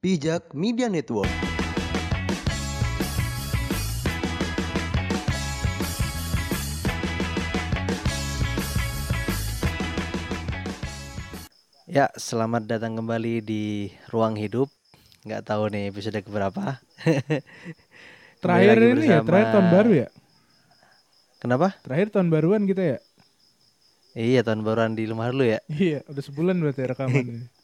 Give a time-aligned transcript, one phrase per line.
[0.00, 1.28] Bijak Media Network.
[11.84, 14.72] Ya, selamat datang kembali di Ruang Hidup.
[15.28, 16.80] Nggak tahu nih episode keberapa.
[18.40, 20.08] Terakhir ini ya, terakhir tahun baru ya.
[21.44, 21.76] Kenapa?
[21.84, 22.98] Terakhir tahun baruan kita ya.
[24.16, 25.60] Iya, tahun baruan di rumah dulu ya.
[25.68, 27.52] Iya, udah sebulan berarti rekaman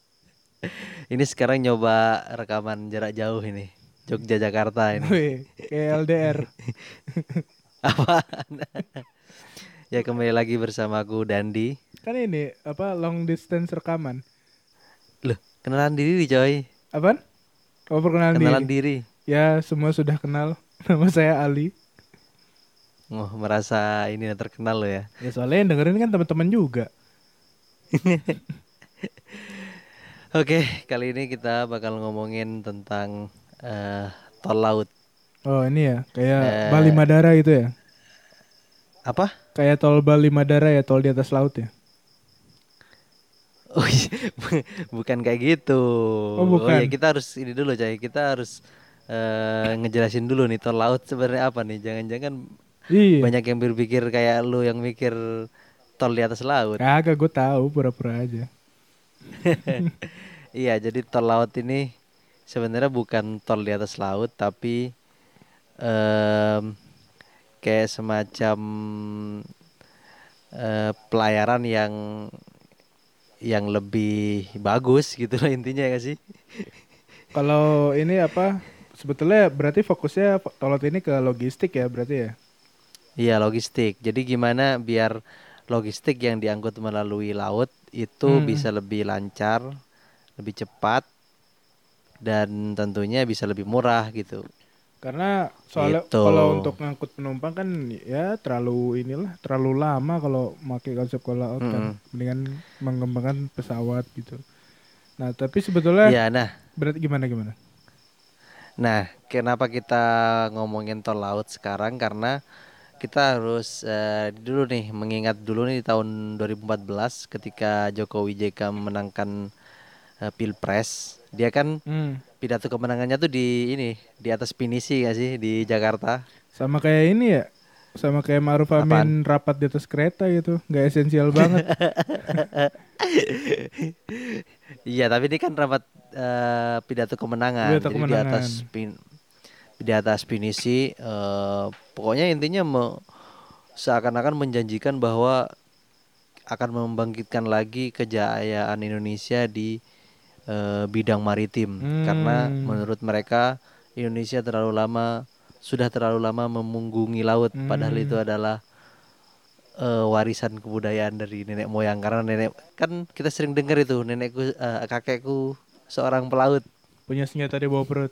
[1.13, 1.25] ini.
[1.27, 3.71] Sekarang nyoba rekaman jarak jauh ini.
[4.07, 5.07] Jogja Jakarta ini.
[5.11, 5.35] Wih,
[5.67, 6.39] kayak LDR.
[7.87, 8.63] Apaan?
[9.95, 11.75] ya kembali lagi bersama aku Dandi.
[12.07, 14.23] Kan ini apa long distance rekaman.
[15.27, 16.63] Loh, kenalan diri coy.
[16.95, 17.19] Apaan?
[17.91, 19.03] Oh, perkenalan Kenalan diri.
[19.03, 19.27] diri.
[19.27, 20.55] Ya, semua sudah kenal.
[20.87, 21.75] Nama saya Ali.
[23.11, 25.07] Oh, merasa ini terkenal lo ya.
[25.23, 26.87] Ya soalnya yang dengerin kan teman-teman juga.
[30.37, 33.33] Oke, kali ini kita bakal ngomongin tentang
[33.65, 34.07] eh,
[34.45, 34.89] tol laut.
[35.47, 36.69] Oh, ini ya, kayak Eh.
[36.75, 37.67] Bali Madara itu ya.
[39.07, 39.31] Apa?
[39.57, 41.69] Kayak tol Bali Madara ya, tol di atas laut ya.
[43.77, 44.09] Oh iya,
[44.97, 45.81] bukan kayak gitu.
[46.37, 46.81] Oh, bukan.
[46.81, 47.97] iya, kita harus ini dulu, coy.
[47.97, 48.61] Kita harus
[49.09, 51.79] eh, ngejelasin dulu nih tol laut sebenarnya apa nih?
[51.81, 52.35] Jangan-jangan
[52.87, 53.19] Iya.
[53.19, 55.13] banyak yang berpikir kayak lu yang mikir
[55.99, 56.79] tol di atas laut.
[56.79, 58.47] Kagak gue tahu pura-pura aja.
[60.57, 61.93] Iya, jadi tol laut ini
[62.49, 64.93] sebenarnya bukan tol di atas laut, tapi
[65.81, 66.65] em,
[67.63, 68.59] kayak semacam
[70.55, 71.93] eh, pelayaran yang
[73.41, 76.17] yang lebih bagus gitu loh intinya ya sih?
[77.35, 78.47] Kalau ini apa?
[79.01, 82.31] Sebetulnya berarti fokusnya tol laut ini ke logistik ya berarti ya.
[83.17, 83.93] Iya logistik.
[84.07, 85.13] Jadi gimana biar
[85.75, 87.71] logistik yang diangkut melalui laut
[88.05, 88.47] itu Hmm.
[88.51, 89.61] bisa lebih lancar,
[90.39, 91.03] lebih cepat,
[92.27, 94.41] dan tentunya bisa lebih murah gitu.
[95.05, 96.25] Karena soalnya Gitu.
[96.25, 101.65] kalau untuk ngangkut penumpang kan ya terlalu inilah terlalu lama kalau pakai konsep ke laut
[101.69, 101.85] kan.
[101.85, 102.01] Mm-mm.
[102.11, 102.41] Mendingan
[102.83, 104.41] mengembangkan pesawat gitu.
[105.21, 107.53] Nah, tapi sebetulnya Iya, nah, berarti gimana gimana?
[108.77, 110.05] nah kenapa kita
[110.55, 111.97] ngomongin tol laut sekarang?
[111.97, 112.45] Karena
[112.97, 116.89] kita harus eh, dulu nih mengingat dulu nih di tahun 2014
[117.29, 119.53] ketika Jokowi JK memenangkan
[120.19, 122.19] eh, pilpres, dia kan Hmm.
[122.37, 126.25] pidato kemenangannya tuh di ini di atas pinisi gak sih di Jakarta?
[126.49, 127.45] Sama kayak ini ya.
[127.97, 130.61] Sama kayak Ma'ruf Amin rapat di atas kereta gitu.
[130.69, 131.65] nggak esensial banget.
[134.87, 137.77] Iya, tapi ini kan rapat eh, pidato kemenangan.
[137.79, 138.27] Pidato Jadi kemenangan.
[138.27, 138.95] di atas pin
[139.77, 142.97] di atas pinisi eh, pokoknya intinya me-
[143.77, 145.53] seakan-akan menjanjikan bahwa
[146.47, 149.83] akan membangkitkan lagi kejayaan Indonesia di
[150.49, 152.65] eh, bidang maritim karena Hmm.
[152.65, 153.59] menurut mereka
[153.99, 155.07] Indonesia terlalu lama
[155.61, 158.05] sudah terlalu lama memunggungi laut padahal Hmm.
[158.07, 158.63] itu adalah
[159.77, 164.87] eh, warisan kebudayaan dari nenek moyang karena nenek kan kita sering dengar itu nenekku eh,
[164.89, 166.65] kakekku seorang pelaut
[167.07, 168.11] Punya senjata di bawah perut.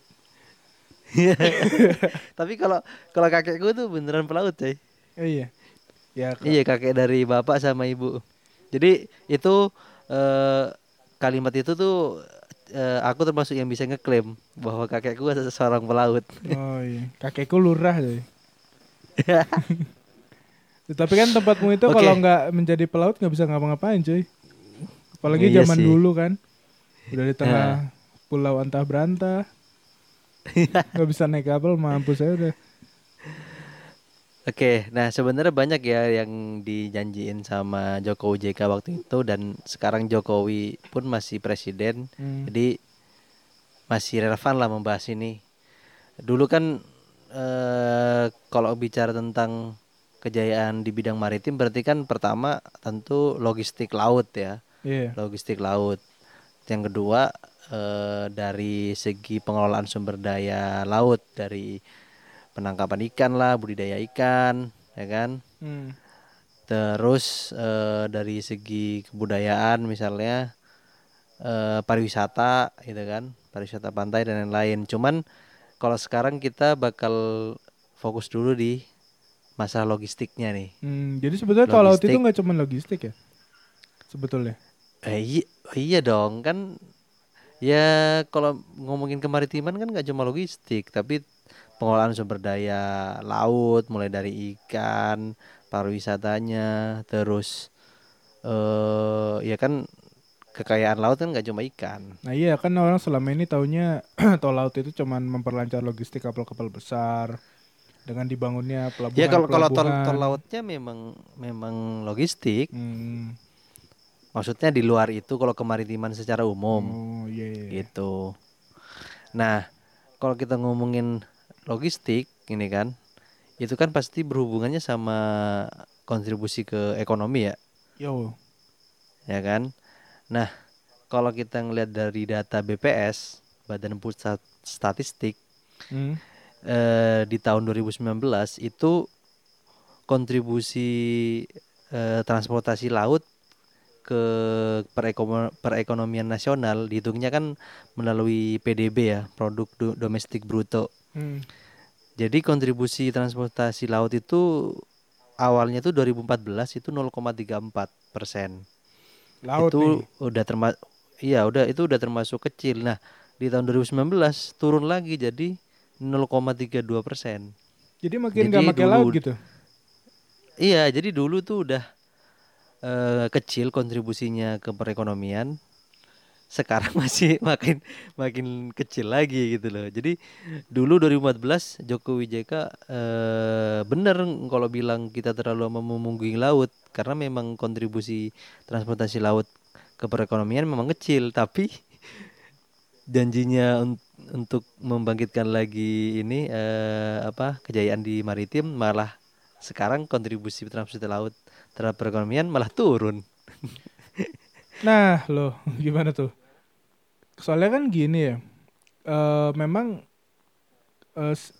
[2.38, 2.78] tapi kalau
[3.14, 4.74] kalau kakekku tuh beneran pelaut coy
[5.18, 5.46] Oh, iya.
[6.14, 8.22] Ya, iya kakek dari bapak sama ibu
[8.74, 9.70] jadi itu
[10.10, 10.64] eh,
[11.22, 12.22] kalimat itu tuh
[12.74, 17.96] eh, aku termasuk yang bisa ngeklaim bahwa kakekku adalah seorang pelaut Oh iya, kakekku lurah
[18.04, 18.20] deh.
[21.00, 21.96] Tapi kan tempatmu itu Oke.
[21.96, 24.22] kalau nggak menjadi pelaut nggak bisa ngapa-ngapain cuy.
[25.16, 25.88] Apalagi Iya zaman sih.
[25.88, 26.32] dulu kan,
[27.12, 27.66] udah di tengah
[28.28, 29.48] pulau antah berantah,
[30.92, 32.54] nggak bisa naik kapal, mampus saya udah.
[34.44, 40.76] Oke, nah sebenarnya banyak ya yang dijanjiin sama Jokowi JK waktu itu dan sekarang Jokowi
[40.92, 42.44] pun masih presiden, Hmm.
[42.44, 42.76] jadi
[43.88, 45.40] masih relevan lah membahas ini.
[46.20, 46.76] Dulu kan
[47.32, 49.80] eh, kalau bicara tentang
[50.20, 55.16] kejayaan di bidang maritim berarti kan pertama tentu logistik laut ya, Iya.
[55.16, 55.98] logistik laut.
[56.68, 57.32] Yang kedua
[57.70, 61.80] eh, dari segi pengelolaan sumber daya laut dari
[62.52, 65.30] penangkapan ikan lah, budidaya ikan, ya kan.
[65.62, 65.94] Hmm.
[66.64, 70.56] Terus eh, dari segi kebudayaan misalnya
[71.40, 74.88] eh, pariwisata gitu kan, pariwisata pantai dan lain-lain.
[74.88, 75.24] Cuman
[75.76, 77.12] kalau sekarang kita bakal
[78.00, 78.84] fokus dulu di
[79.54, 80.70] masalah logistiknya nih.
[80.82, 83.12] Hmm, Jadi sebetulnya laut itu nggak cuma logistik ya,
[84.10, 84.58] sebetulnya.
[85.04, 85.44] Eh, iya,
[85.76, 86.80] iya dong kan
[87.62, 91.22] ya kalau ngomongin kemaritiman kan nggak cuma logistik tapi
[91.78, 95.34] pengelolaan sumber daya laut mulai dari ikan
[95.68, 97.74] pariwisatanya terus
[98.44, 99.88] eh ya kan
[100.54, 102.14] kekayaan laut kan nggak cuma ikan.
[102.22, 104.06] Nah iya kan orang selama ini taunya
[104.42, 107.42] tol laut itu cuman memperlancar logistik kapal-kapal besar
[108.06, 109.18] dengan dibangunnya pelabuhan.
[109.18, 112.70] Ya kalau kalau tol tol lautnya memang memang logistik.
[112.70, 113.34] Hmm.
[114.34, 117.66] Maksudnya di luar itu kalau kemaritiman secara umum Oh iya iya.
[117.80, 118.34] gitu.
[119.30, 119.70] Nah,
[120.18, 121.22] kalau kita ngomongin
[121.70, 122.92] logistik ini kan
[123.62, 125.16] itu kan pasti berhubungannya sama
[126.04, 127.54] kontribusi ke ekonomi ya,
[128.02, 128.34] Yo.
[129.30, 129.70] ya kan?
[130.26, 130.50] Nah,
[131.06, 133.38] kalau kita ngelihat dari data BPS,
[133.70, 135.38] Badan Pusat Statistik
[135.90, 136.16] Hmm.
[136.64, 139.04] eh, di tahun 2019 itu
[140.08, 140.90] kontribusi
[141.92, 143.22] eh, transportasi laut
[144.04, 144.22] ke
[144.92, 147.56] perekono- perekonomian nasional dihitungnya kan
[147.96, 150.92] melalui PDB ya, produk do- domestik bruto.
[151.16, 151.40] Hmm.
[152.14, 154.70] Jadi kontribusi transportasi laut itu
[155.40, 158.62] awalnya tuh 2014 itu 0,34 persen.
[159.42, 160.22] Laut itu nih.
[160.22, 160.80] udah termasuk,
[161.18, 162.86] iya udah itu udah termasuk kecil.
[162.86, 163.02] Nah
[163.40, 165.58] di tahun 2019 turun lagi jadi
[165.98, 167.50] 0,32 persen.
[167.98, 169.32] Jadi makin nggak pakai laut gitu.
[170.54, 171.82] Iya, jadi dulu tuh udah
[172.84, 175.48] eh, kecil kontribusinya ke perekonomian.
[176.48, 177.82] Sekarang masih makin
[178.14, 178.46] makin
[178.78, 179.86] kecil lagi gitu loh.
[179.90, 180.16] Jadi
[180.70, 182.52] dulu 2014 Jokowi JK
[182.90, 184.16] eh, bener
[184.52, 188.30] kalau bilang kita terlalu memunggungi laut karena memang kontribusi
[188.68, 189.48] transportasi laut
[189.98, 191.70] ke perekonomian memang kecil, tapi
[193.04, 194.00] janjinya un-
[194.32, 199.12] untuk membangkitkan lagi ini eh, apa kejayaan di maritim malah
[199.60, 201.34] sekarang kontribusi transportasi laut
[201.74, 203.16] terhadap perekonomian malah turun.
[204.84, 205.52] Nah, loh,
[205.84, 206.30] gimana tuh?
[207.38, 208.34] Soalnya kan gini ya.
[209.04, 209.86] eh memang
[211.16, 211.52] s-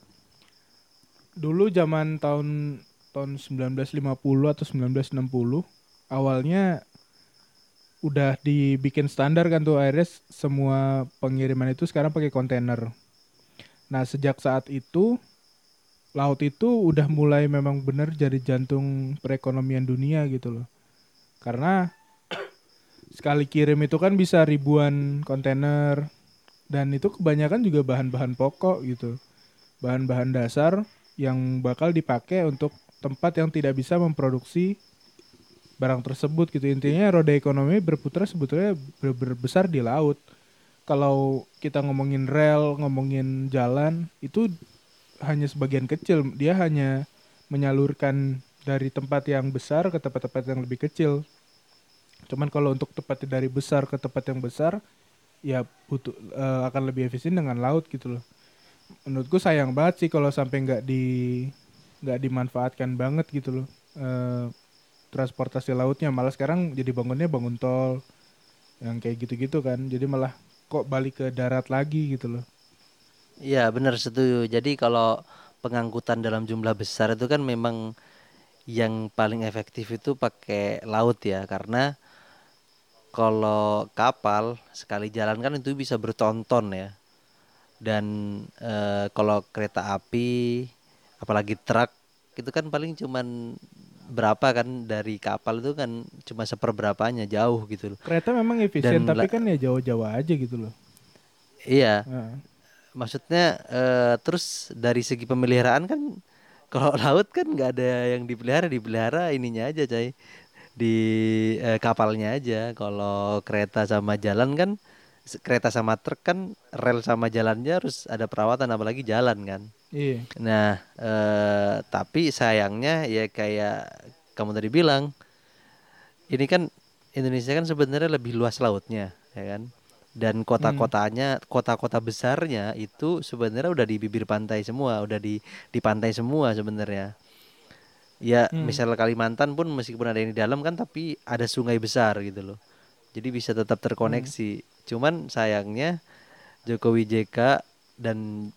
[1.35, 2.79] dulu zaman tahun
[3.15, 5.63] tahun 1950 atau 1960
[6.11, 6.83] awalnya
[8.05, 12.93] udah dibikin standar kan tuh akhirnya semua pengiriman itu sekarang pakai kontainer.
[13.93, 15.17] Nah, sejak saat itu
[16.15, 20.67] laut itu udah mulai memang benar jadi jantung perekonomian dunia gitu loh.
[21.45, 21.91] Karena
[23.15, 26.09] sekali kirim itu kan bisa ribuan kontainer
[26.71, 29.17] dan itu kebanyakan juga bahan-bahan pokok gitu.
[29.85, 30.83] Bahan-bahan dasar
[31.21, 32.73] yang bakal dipakai untuk
[33.05, 34.81] tempat yang tidak bisa memproduksi
[35.79, 36.67] barang tersebut gitu.
[36.71, 40.19] Intinya roda ekonomi berputar sebetulnya ber- berbesar di laut.
[40.85, 44.53] Kalau kita ngomongin rel ngomongin jalan itu
[45.23, 47.07] hanya sebagian kecil dia hanya
[47.53, 51.23] menyalurkan dari tempat yang besar ke tempat-tempat yang lebih kecil
[52.29, 54.81] Cuman kalau untuk tepatnya dari besar ke tempat yang besar,
[55.45, 58.23] ya butuh eh, akan lebih efisien dengan laut gitu loh.
[59.09, 61.03] Menurutku sayang banget sih kalau sampai nggak di
[62.05, 63.67] nggak dimanfaatkan banget gitu loh
[63.99, 64.47] eh,
[65.13, 66.11] transportasi lautnya.
[66.13, 68.01] Malah sekarang jadi bangunnya bangun tol
[68.83, 69.79] yang kayak gitu-gitu kan.
[69.89, 70.33] Jadi malah
[70.73, 72.45] kok balik ke darat lagi gitu loh.
[73.41, 74.47] Iya benar setuju.
[74.47, 75.23] Jadi kalau
[75.63, 77.97] pengangkutan dalam jumlah besar itu kan memang
[78.67, 81.97] yang paling efektif itu pakai laut ya karena
[83.15, 86.89] kalau kapal sekali jalan kan itu bisa bertonton ya.
[87.79, 88.05] Dan
[88.63, 90.65] eh, kalau kereta api
[91.23, 91.91] apalagi truk
[92.35, 93.55] itu kan paling cuman
[94.11, 97.99] berapa kan dari kapal itu kan cuma seperberapanya jauh gitu loh.
[98.03, 100.73] Kereta memang efisien Dan tapi kan ya jauh-jauh aja gitu loh.
[101.67, 102.05] Iya.
[102.05, 102.37] Nah,
[102.95, 106.01] Maksudnya eh, terus dari segi pemeliharaan kan
[106.73, 110.15] kalau laut kan nggak ada yang dipelihara, dipelihara ininya aja, coy.
[110.75, 110.97] Di
[111.63, 112.73] eh, kapalnya aja.
[112.75, 114.71] Kalau kereta sama jalan kan
[115.41, 119.63] kereta sama truk kan rel sama jalannya harus ada perawatan apalagi jalan kan.
[119.95, 120.21] iya.
[120.39, 123.89] Nah, eh, tapi sayangnya ya kayak
[124.37, 125.15] kamu tadi bilang
[126.29, 126.63] ini kan
[127.15, 129.63] Indonesia kan sebenarnya lebih luas lautnya, ya kan?
[130.15, 135.43] Dan kota-kotanya, kota-kota besarnya itu sebenarnya udah di bibir pantai semua, udah di
[135.75, 137.19] di pantai semua sebenarnya.
[138.23, 138.65] Ya, Hmm.
[138.65, 142.59] misal Kalimantan pun meskipun ada yang di dalam kan tapi ada sungai besar gitu loh.
[143.13, 144.63] Jadi bisa tetap terkoneksi.
[144.87, 145.99] Cuman sayangnya
[146.65, 147.61] Jokowi JK
[147.99, 148.51] dan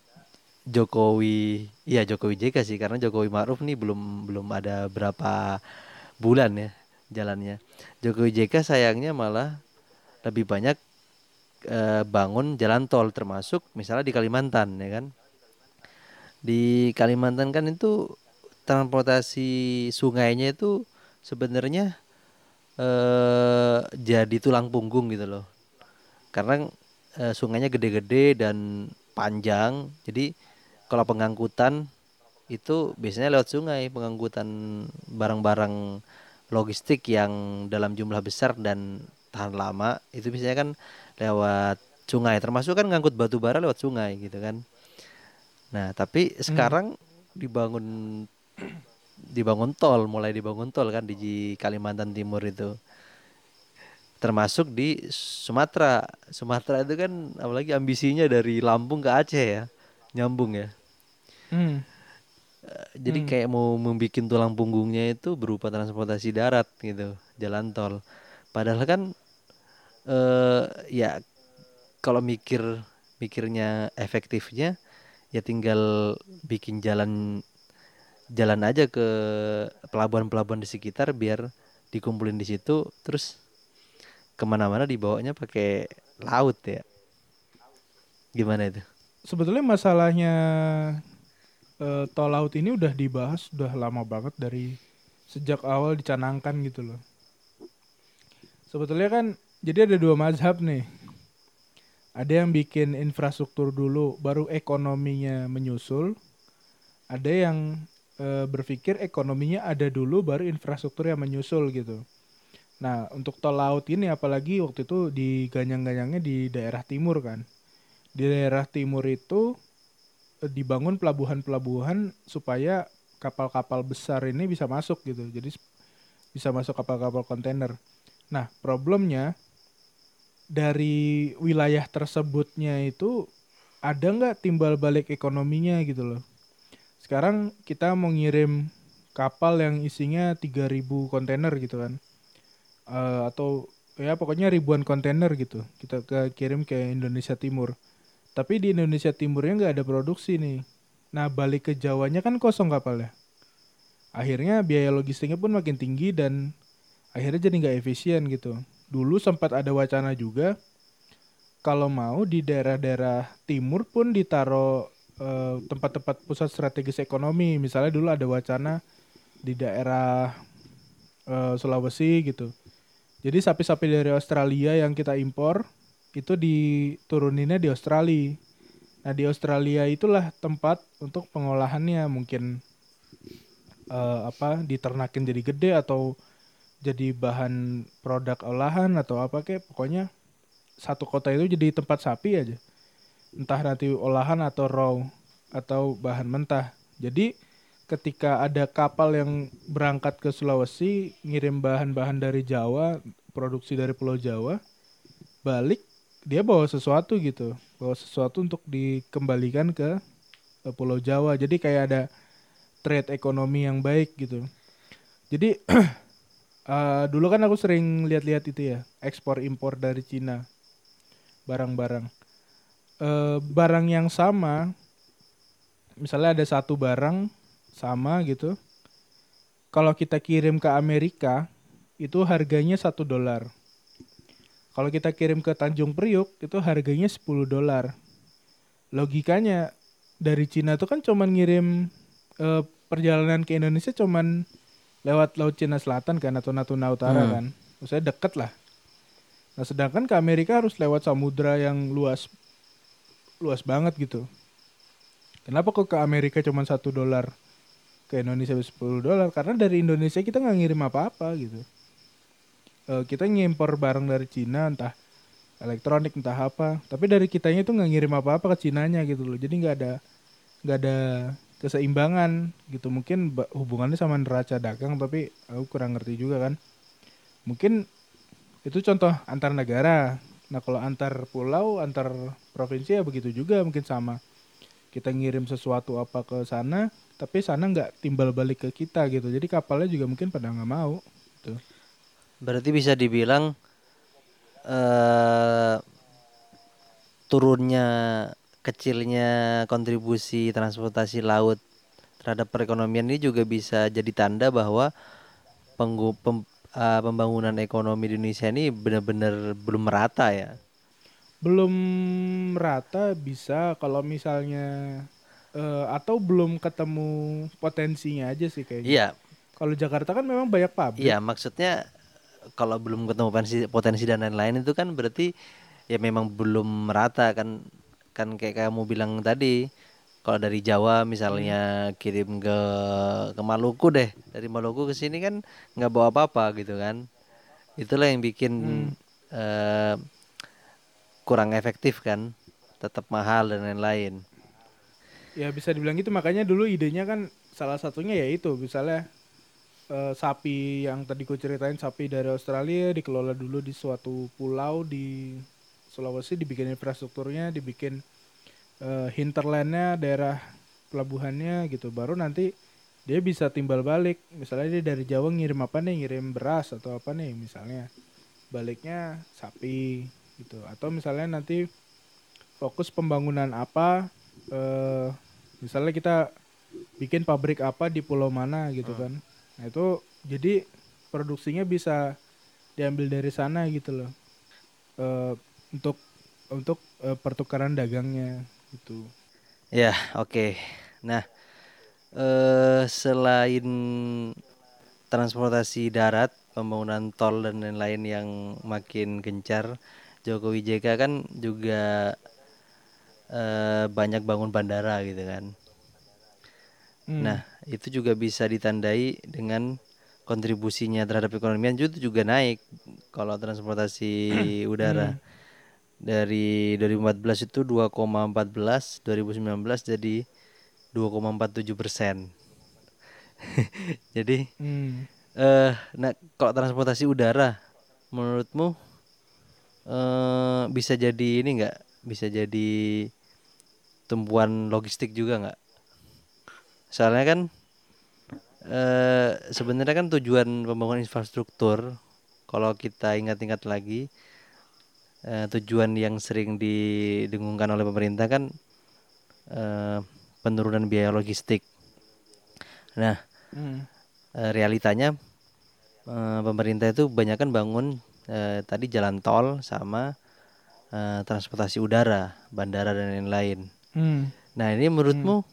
[0.67, 5.57] Jokowi, iya Jokowi JK sih karena Jokowi Ma'ruf nih belum belum ada berapa
[6.19, 6.69] bulan ya
[7.09, 7.57] jalannya.
[8.03, 9.57] Jokowi JK sayangnya malah
[10.27, 10.75] lebih banyak
[11.65, 15.05] eh, bangun jalan tol termasuk misalnya di Kalimantan ya kan.
[16.41, 18.13] Di Kalimantan kan itu
[18.67, 19.49] transportasi
[19.89, 20.83] sungainya itu
[21.25, 21.97] sebenarnya
[22.77, 25.45] eh jadi tulang punggung gitu loh.
[26.35, 26.67] Karena
[27.17, 28.87] eh, sungainya gede-gede dan
[29.17, 29.89] panjang.
[30.05, 30.33] Jadi
[30.91, 31.89] kalau pengangkutan
[32.47, 34.47] itu biasanya lewat sungai, pengangkutan
[35.11, 35.99] barang-barang
[36.53, 39.03] logistik yang dalam jumlah besar dan
[39.35, 40.69] tahan lama itu biasanya kan
[41.17, 44.63] lewat sungai termasuk kan ngangkut batu bara lewat sungai gitu kan.
[45.74, 46.95] Nah tapi sekarang
[47.36, 48.24] dibangun
[49.17, 52.77] dibangun tol mulai dibangun tol kan di Kalimantan Timur itu.
[54.17, 56.01] Termasuk di Sumatera.
[56.33, 59.63] Sumatera itu kan apalagi ambisinya dari Lampung ke Aceh ya
[60.17, 60.69] nyambung ya.
[61.53, 61.86] Hmm.
[62.65, 68.01] Eh, jadi kayak mau membuat tulang punggungnya itu berupa transportasi darat gitu jalan tol.
[68.50, 69.01] Padahal kan
[70.07, 71.19] eh ya
[71.99, 72.61] kalau mikir
[73.19, 74.79] mikirnya efektifnya
[75.35, 76.15] ya tinggal
[76.47, 77.43] bikin jalan
[78.31, 79.07] jalan aja ke
[79.91, 81.51] pelabuhan-pelabuhan di sekitar biar
[81.91, 83.39] dikumpulin di situ terus
[84.39, 85.87] ke mana-mana dibawanya pakai
[86.23, 86.83] laut ya
[88.35, 88.83] gimana itu
[89.27, 90.33] Sebetulnya masalahnya
[91.83, 94.79] eh, tol laut ini udah dibahas udah lama banget dari
[95.27, 96.99] sejak awal dicanangkan gitu loh.
[98.71, 99.25] Sebetulnya kan
[99.61, 100.85] jadi ada dua mazhab nih.
[102.17, 106.17] Ada yang bikin infrastruktur dulu, baru ekonominya menyusul.
[107.09, 107.77] Ada yang
[108.17, 112.01] eh, berpikir ekonominya ada dulu, baru infrastruktur yang menyusul gitu.
[112.81, 117.45] Nah, untuk tol laut ini apalagi waktu itu diganyang-ganyangnya di daerah timur kan.
[118.13, 119.53] Di daerah timur itu
[120.41, 125.25] eh, dibangun pelabuhan-pelabuhan supaya kapal-kapal besar ini bisa masuk gitu.
[125.29, 125.53] Jadi
[126.33, 127.77] bisa masuk kapal-kapal kontainer.
[128.29, 129.37] Nah, problemnya
[130.48, 133.27] dari wilayah tersebutnya itu
[133.84, 136.22] ada nggak timbal balik ekonominya gitu loh.
[137.04, 138.68] Sekarang kita mau ngirim
[139.16, 141.94] kapal yang isinya 3000 kontainer gitu kan.
[142.88, 143.68] Eh, atau
[144.00, 145.63] ya pokoknya ribuan kontainer gitu.
[145.80, 147.75] Kita ke kirim ke Indonesia Timur.
[148.38, 150.62] Tapi di Indonesia Timurnya nggak ada produksi nih.
[151.12, 153.12] Nah balik ke Jawanya kan kosong kapalnya.
[154.13, 156.54] Akhirnya biaya logistiknya pun makin tinggi dan
[157.13, 158.58] akhirnya jadi nggak efisien gitu.
[158.88, 160.56] Dulu sempat ada wacana juga
[161.60, 164.88] kalau mau di daerah-daerah timur pun ditaruh
[165.20, 167.60] eh, tempat-tempat pusat strategis ekonomi.
[167.60, 168.79] Misalnya dulu ada wacana
[169.44, 170.32] di daerah
[171.27, 172.48] eh, Sulawesi gitu.
[173.25, 175.67] Jadi sapi-sapi dari Australia yang kita impor
[176.15, 178.32] itu dituruninnya di Australia.
[179.03, 182.63] Nah di Australia itulah tempat untuk pengolahannya mungkin
[183.91, 186.15] eh, apa diternakin jadi gede atau
[186.81, 190.13] jadi bahan produk olahan atau apa kayak pokoknya
[190.77, 192.57] satu kota itu jadi tempat sapi aja.
[193.34, 194.96] Entah nanti olahan atau raw
[195.50, 196.72] atau bahan mentah.
[197.01, 197.34] Jadi
[197.89, 199.31] ketika ada kapal yang
[199.65, 203.01] berangkat ke Sulawesi ngirim bahan-bahan dari Jawa,
[203.34, 204.62] produksi dari Pulau Jawa,
[205.41, 205.81] balik
[206.27, 209.98] dia bawa sesuatu gitu, bawa sesuatu untuk dikembalikan ke,
[210.62, 211.39] ke Pulau Jawa.
[211.39, 212.01] Jadi kayak ada
[212.84, 214.43] trade ekonomi yang baik gitu.
[215.31, 215.57] Jadi
[216.67, 220.43] eh, dulu kan aku sering lihat-lihat itu ya, ekspor impor dari Cina
[221.47, 222.05] barang-barang.
[223.00, 224.75] Eh, barang yang sama,
[225.95, 227.31] misalnya ada satu barang
[227.71, 228.59] sama gitu.
[229.71, 231.47] Kalau kita kirim ke Amerika,
[231.97, 233.45] itu harganya satu dolar.
[234.77, 237.97] Kalau kita kirim ke Tanjung Priuk, itu harganya 10 dolar.
[238.93, 239.74] Logikanya
[240.21, 241.89] dari Cina itu kan cuman ngirim
[242.38, 244.45] eh, perjalanan ke Indonesia cuman
[245.01, 247.32] lewat Laut Cina Selatan kan atau Natuna Utara Hmm.
[247.32, 247.46] kan.
[247.82, 248.51] Maksudnya deket lah.
[249.58, 252.30] Nah sedangkan ke Amerika harus lewat samudra yang luas
[253.38, 254.25] luas banget gitu.
[255.46, 257.32] Kenapa kok ke Amerika cuma satu dolar,
[258.10, 259.32] ke Indonesia 10 dolar?
[259.32, 261.62] Karena dari Indonesia kita nggak ngirim apa-apa gitu.
[262.88, 264.92] Eh, kita ngimpor barang dari Cina entah
[265.58, 269.38] elektronik entah apa, tapi dari kitanya itu nggak ngirim apa-apa ke Cinanya gitu loh.
[269.39, 269.92] Jadi nggak ada
[270.68, 270.98] nggak ada
[271.57, 272.93] keseimbangan gitu.
[272.93, 276.53] Mungkin hubungannya sama neraca dagang, tapi aku kurang ngerti juga kan.
[277.47, 277.85] Mungkin
[278.67, 280.19] itu contoh antar negara.
[280.47, 282.13] Nah kalau antar pulau, antar
[282.51, 284.19] provinsi ya begitu juga mungkin sama.
[284.93, 289.29] Kita ngirim sesuatu apa ke sana, tapi sana nggak timbal balik ke kita gitu.
[289.29, 291.03] Jadi kapalnya juga mungkin pada nggak mau.
[291.39, 291.53] Gitu.
[292.41, 293.53] Berarti bisa dibilang
[294.67, 295.77] eh
[297.27, 297.87] turunnya
[298.67, 299.27] kecilnya
[299.71, 301.59] kontribusi transportasi laut
[302.21, 304.86] terhadap perekonomian ini juga bisa jadi tanda bahwa
[305.79, 306.47] penggu, pem-
[306.83, 309.33] eh, pembangunan ekonomi di Indonesia ini benar-benar
[309.65, 310.50] belum merata ya.
[311.43, 311.74] Belum
[312.57, 314.59] rata bisa kalau misalnya
[315.53, 317.09] eh, atau belum ketemu
[317.62, 318.93] potensinya aja sih kayaknya.
[318.93, 319.17] Iya,
[319.57, 320.97] Kalau Jakarta kan memang banyak pabrik.
[321.00, 321.67] iya maksudnya
[322.59, 325.24] kalau belum ketemu potensi, potensi dan lain-lain itu kan berarti
[325.91, 327.50] ya memang belum merata kan
[328.17, 329.69] kan kayak kamu bilang tadi
[330.25, 332.59] kalau dari Jawa misalnya kirim ke
[333.31, 335.45] ke Maluku deh dari Maluku ke sini kan
[335.77, 337.05] nggak bawa apa-apa gitu kan.
[337.77, 338.53] Itulah yang bikin
[339.29, 339.95] eh,
[341.24, 342.36] kurang efektif kan,
[342.81, 344.19] tetap mahal dan lain-lain.
[345.38, 346.09] Ya bisa dibilang gitu.
[346.09, 348.57] Makanya dulu idenya kan salah satunya ya itu.
[348.57, 349.05] Misalnya
[349.88, 355.38] eh, sapi yang tadi ku ceritain sapi dari Australia dikelola dulu di suatu pulau di
[355.98, 358.06] Sulawesi dibikin infrastrukturnya dibikin
[358.86, 360.38] eh, hinterlandnya daerah
[360.94, 361.89] pelabuhannya gitu.
[361.89, 362.54] Baru nanti
[363.10, 364.22] dia bisa timbal balik.
[364.30, 366.06] Misalnya dia dari Jawa ngirim apa nih?
[366.06, 367.34] Ngirim beras atau apa nih?
[367.34, 367.89] Misalnya
[368.54, 370.06] baliknya sapi
[370.38, 370.62] gitu.
[370.70, 371.66] Atau misalnya nanti
[372.62, 374.06] fokus pembangunan apa
[374.54, 375.10] eh
[375.66, 376.16] misalnya kita
[377.01, 379.18] bikin pabrik apa di pulau mana gitu kan.
[379.58, 380.62] Nah itu jadi
[381.10, 382.13] produksinya bisa
[382.77, 384.12] diambil dari sana gitu loh.
[385.01, 385.34] Eh
[385.77, 385.98] untuk
[386.50, 388.41] untuk eh, pertukaran dagangnya
[388.74, 389.05] gitu
[389.72, 390.55] Ya, oke.
[391.03, 391.24] Nah,
[392.15, 393.67] eh selain
[395.12, 398.27] transportasi darat, pembangunan tol dan lain-lain yang
[398.63, 399.79] makin gencar,
[400.25, 402.15] Jokowi JK kan juga
[403.31, 405.43] eh banyak bangun bandara gitu kan.
[407.07, 407.24] Hmm.
[407.24, 409.79] Nah, itu juga bisa ditandai dengan
[410.27, 412.60] kontribusinya terhadap perekonomian itu juga naik
[413.15, 415.15] kalau transportasi udara.
[415.98, 420.24] Dari 2014 itu 2,14, 2019 jadi
[420.94, 422.30] 2,47 persen.
[424.18, 425.06] Jadi, Hmm.
[425.38, 427.58] eh, nah kalau transportasi udara,
[428.10, 428.74] menurutmu
[429.88, 431.75] eh bisa jadi ini nggak?
[432.08, 432.70] Bisa jadi
[434.08, 435.58] tumpuan logistik juga nggak?
[436.92, 437.39] Soalnya kan
[438.68, 441.96] eh sebenarnya kan tujuan pembangunan infrastruktur,
[442.50, 444.12] kalau kita ingat-ingat lagi,
[445.25, 448.51] eh, tujuan yang sering didengungkan oleh pemerintah kan
[449.50, 450.00] eh,
[450.43, 451.63] penurunan biaya logistik.
[452.97, 453.17] Nah,
[453.55, 453.88] Hmm.
[454.36, 455.15] eh, realitanya
[456.05, 457.97] eh, pemerintah itu banyak kan bangun
[458.27, 460.13] eh, tadi jalan tol sama
[460.91, 463.71] eh, transportasi udara, bandara dan lain-lain.
[463.95, 464.29] Hmm.
[464.57, 465.45] Nah, ini menurutmu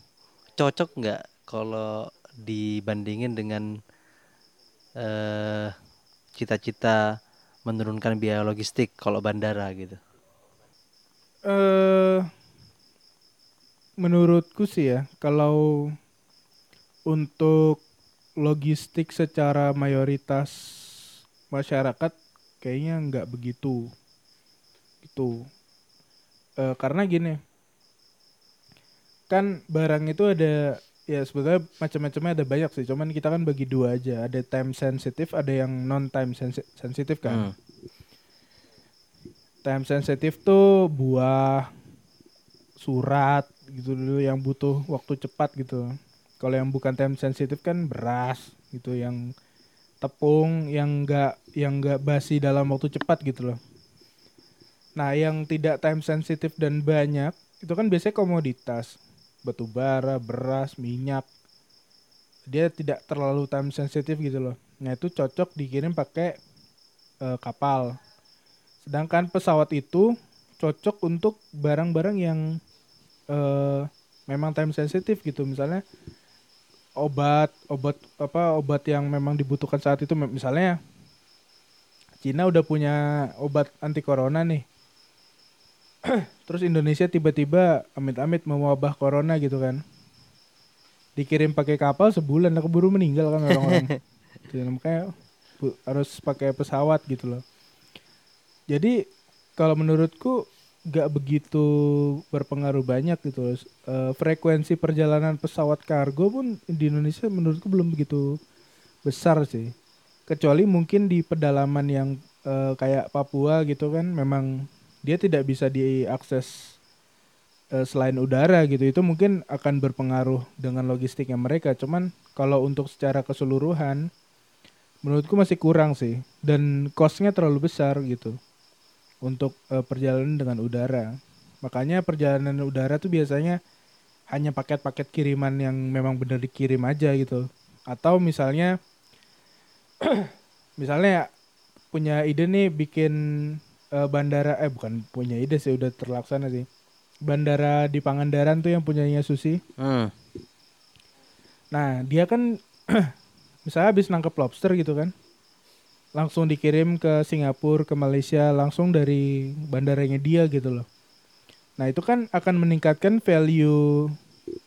[0.59, 3.79] cocok nggak kalau dibandingin dengan
[4.95, 5.69] eh,
[6.35, 7.23] cita-cita
[7.67, 9.97] menurunkan biaya logistik kalau bandara gitu?
[11.45, 12.21] eh
[14.03, 15.91] menurutku sih ya, kalau
[17.05, 17.79] untuk
[18.35, 20.51] logistik secara mayoritas
[21.53, 22.13] masyarakat
[22.59, 23.89] kayaknya nggak begitu
[25.05, 25.47] itu
[26.55, 27.35] Eh, karena gini
[29.31, 32.85] kan barang itu ada ya sebetulnya macam-macamnya ada banyak sih.
[32.89, 34.25] Cuman kita kan bagi dua aja.
[34.25, 36.33] Ada time sensitif ada yang non time
[36.77, 37.51] sensitif kan?
[37.51, 37.55] Hmm.
[39.65, 41.73] time sensitif tuh buah
[42.77, 45.89] surat gitu dulu yang butuh waktu cepat gitu.
[46.37, 49.33] Kalau yang bukan time sensitif kan beras gitu yang
[50.05, 53.59] tepung yang enggak yang enggak basi dalam waktu cepat gitu loh.
[54.93, 57.33] Nah yang tidak time sensitif dan banyak
[57.65, 59.01] itu kan biasanya komoditas
[59.45, 61.23] batu bara beras minyak.
[62.49, 64.57] Dia tidak terlalu time sensitif gitu loh.
[64.81, 66.35] Nah itu cocok dikirim pakai
[67.21, 67.95] eh, kapal.
[68.83, 70.17] Sedangkan pesawat itu
[70.59, 72.41] cocok untuk barang-barang yang
[73.29, 73.83] eh
[74.25, 75.45] memang time sensitif gitu.
[75.45, 75.85] Misalnya
[76.97, 80.13] obat obat apa obat yang memang dibutuhkan saat itu.
[80.17, 80.81] Misalnya
[82.25, 84.65] Cina udah punya obat anti corona nih
[86.47, 89.81] terus Indonesia tiba-tiba amit-amit mau wabah corona gitu kan.
[91.17, 93.87] Dikirim pakai kapal sebulan lah keburu meninggal kan orang-orang.
[94.51, 95.03] Jadi makanya
[95.89, 97.43] harus pakai pesawat gitu loh.
[98.69, 99.09] Jadi
[99.55, 100.45] kalau menurutku
[100.85, 101.65] nggak begitu
[102.29, 103.57] berpengaruh banyak gitu loh.
[103.57, 108.37] Eh, frekuensi perjalanan pesawat kargo pun di Indonesia menurutku belum begitu
[109.01, 109.73] besar sih.
[110.29, 112.09] Kecuali mungkin di pedalaman yang
[112.45, 114.69] eh, kayak Papua gitu kan memang
[115.05, 116.81] dia tidak bisa diakses
[117.69, 123.21] eh, selain udara gitu itu mungkin akan berpengaruh dengan logistiknya mereka cuman kalau untuk secara
[123.21, 124.09] keseluruhan
[125.05, 128.41] menurutku masih kurang sih dan costnya terlalu besar gitu
[129.21, 131.17] untuk eh, perjalanan dengan udara.
[131.65, 133.65] Makanya perjalanan udara tuh biasanya
[134.29, 137.49] hanya paket-paket kiriman yang memang benar dikirim aja gitu.
[137.89, 138.81] Atau misalnya
[140.81, 141.29] misalnya
[141.89, 143.15] punya ide nih bikin
[143.95, 146.67] eh, bandara eh bukan punya ide sih udah terlaksana sih.
[147.23, 149.63] Bandara di Pangandaran tuh yang punyanya Susi.
[149.79, 150.11] Hmm.
[151.71, 152.59] Nah, dia kan
[153.65, 155.15] misalnya habis nangkep lobster gitu kan.
[156.15, 160.87] Langsung dikirim ke Singapura, ke Malaysia langsung dari bandaranya dia gitu loh.
[161.75, 164.11] Nah, itu kan akan meningkatkan value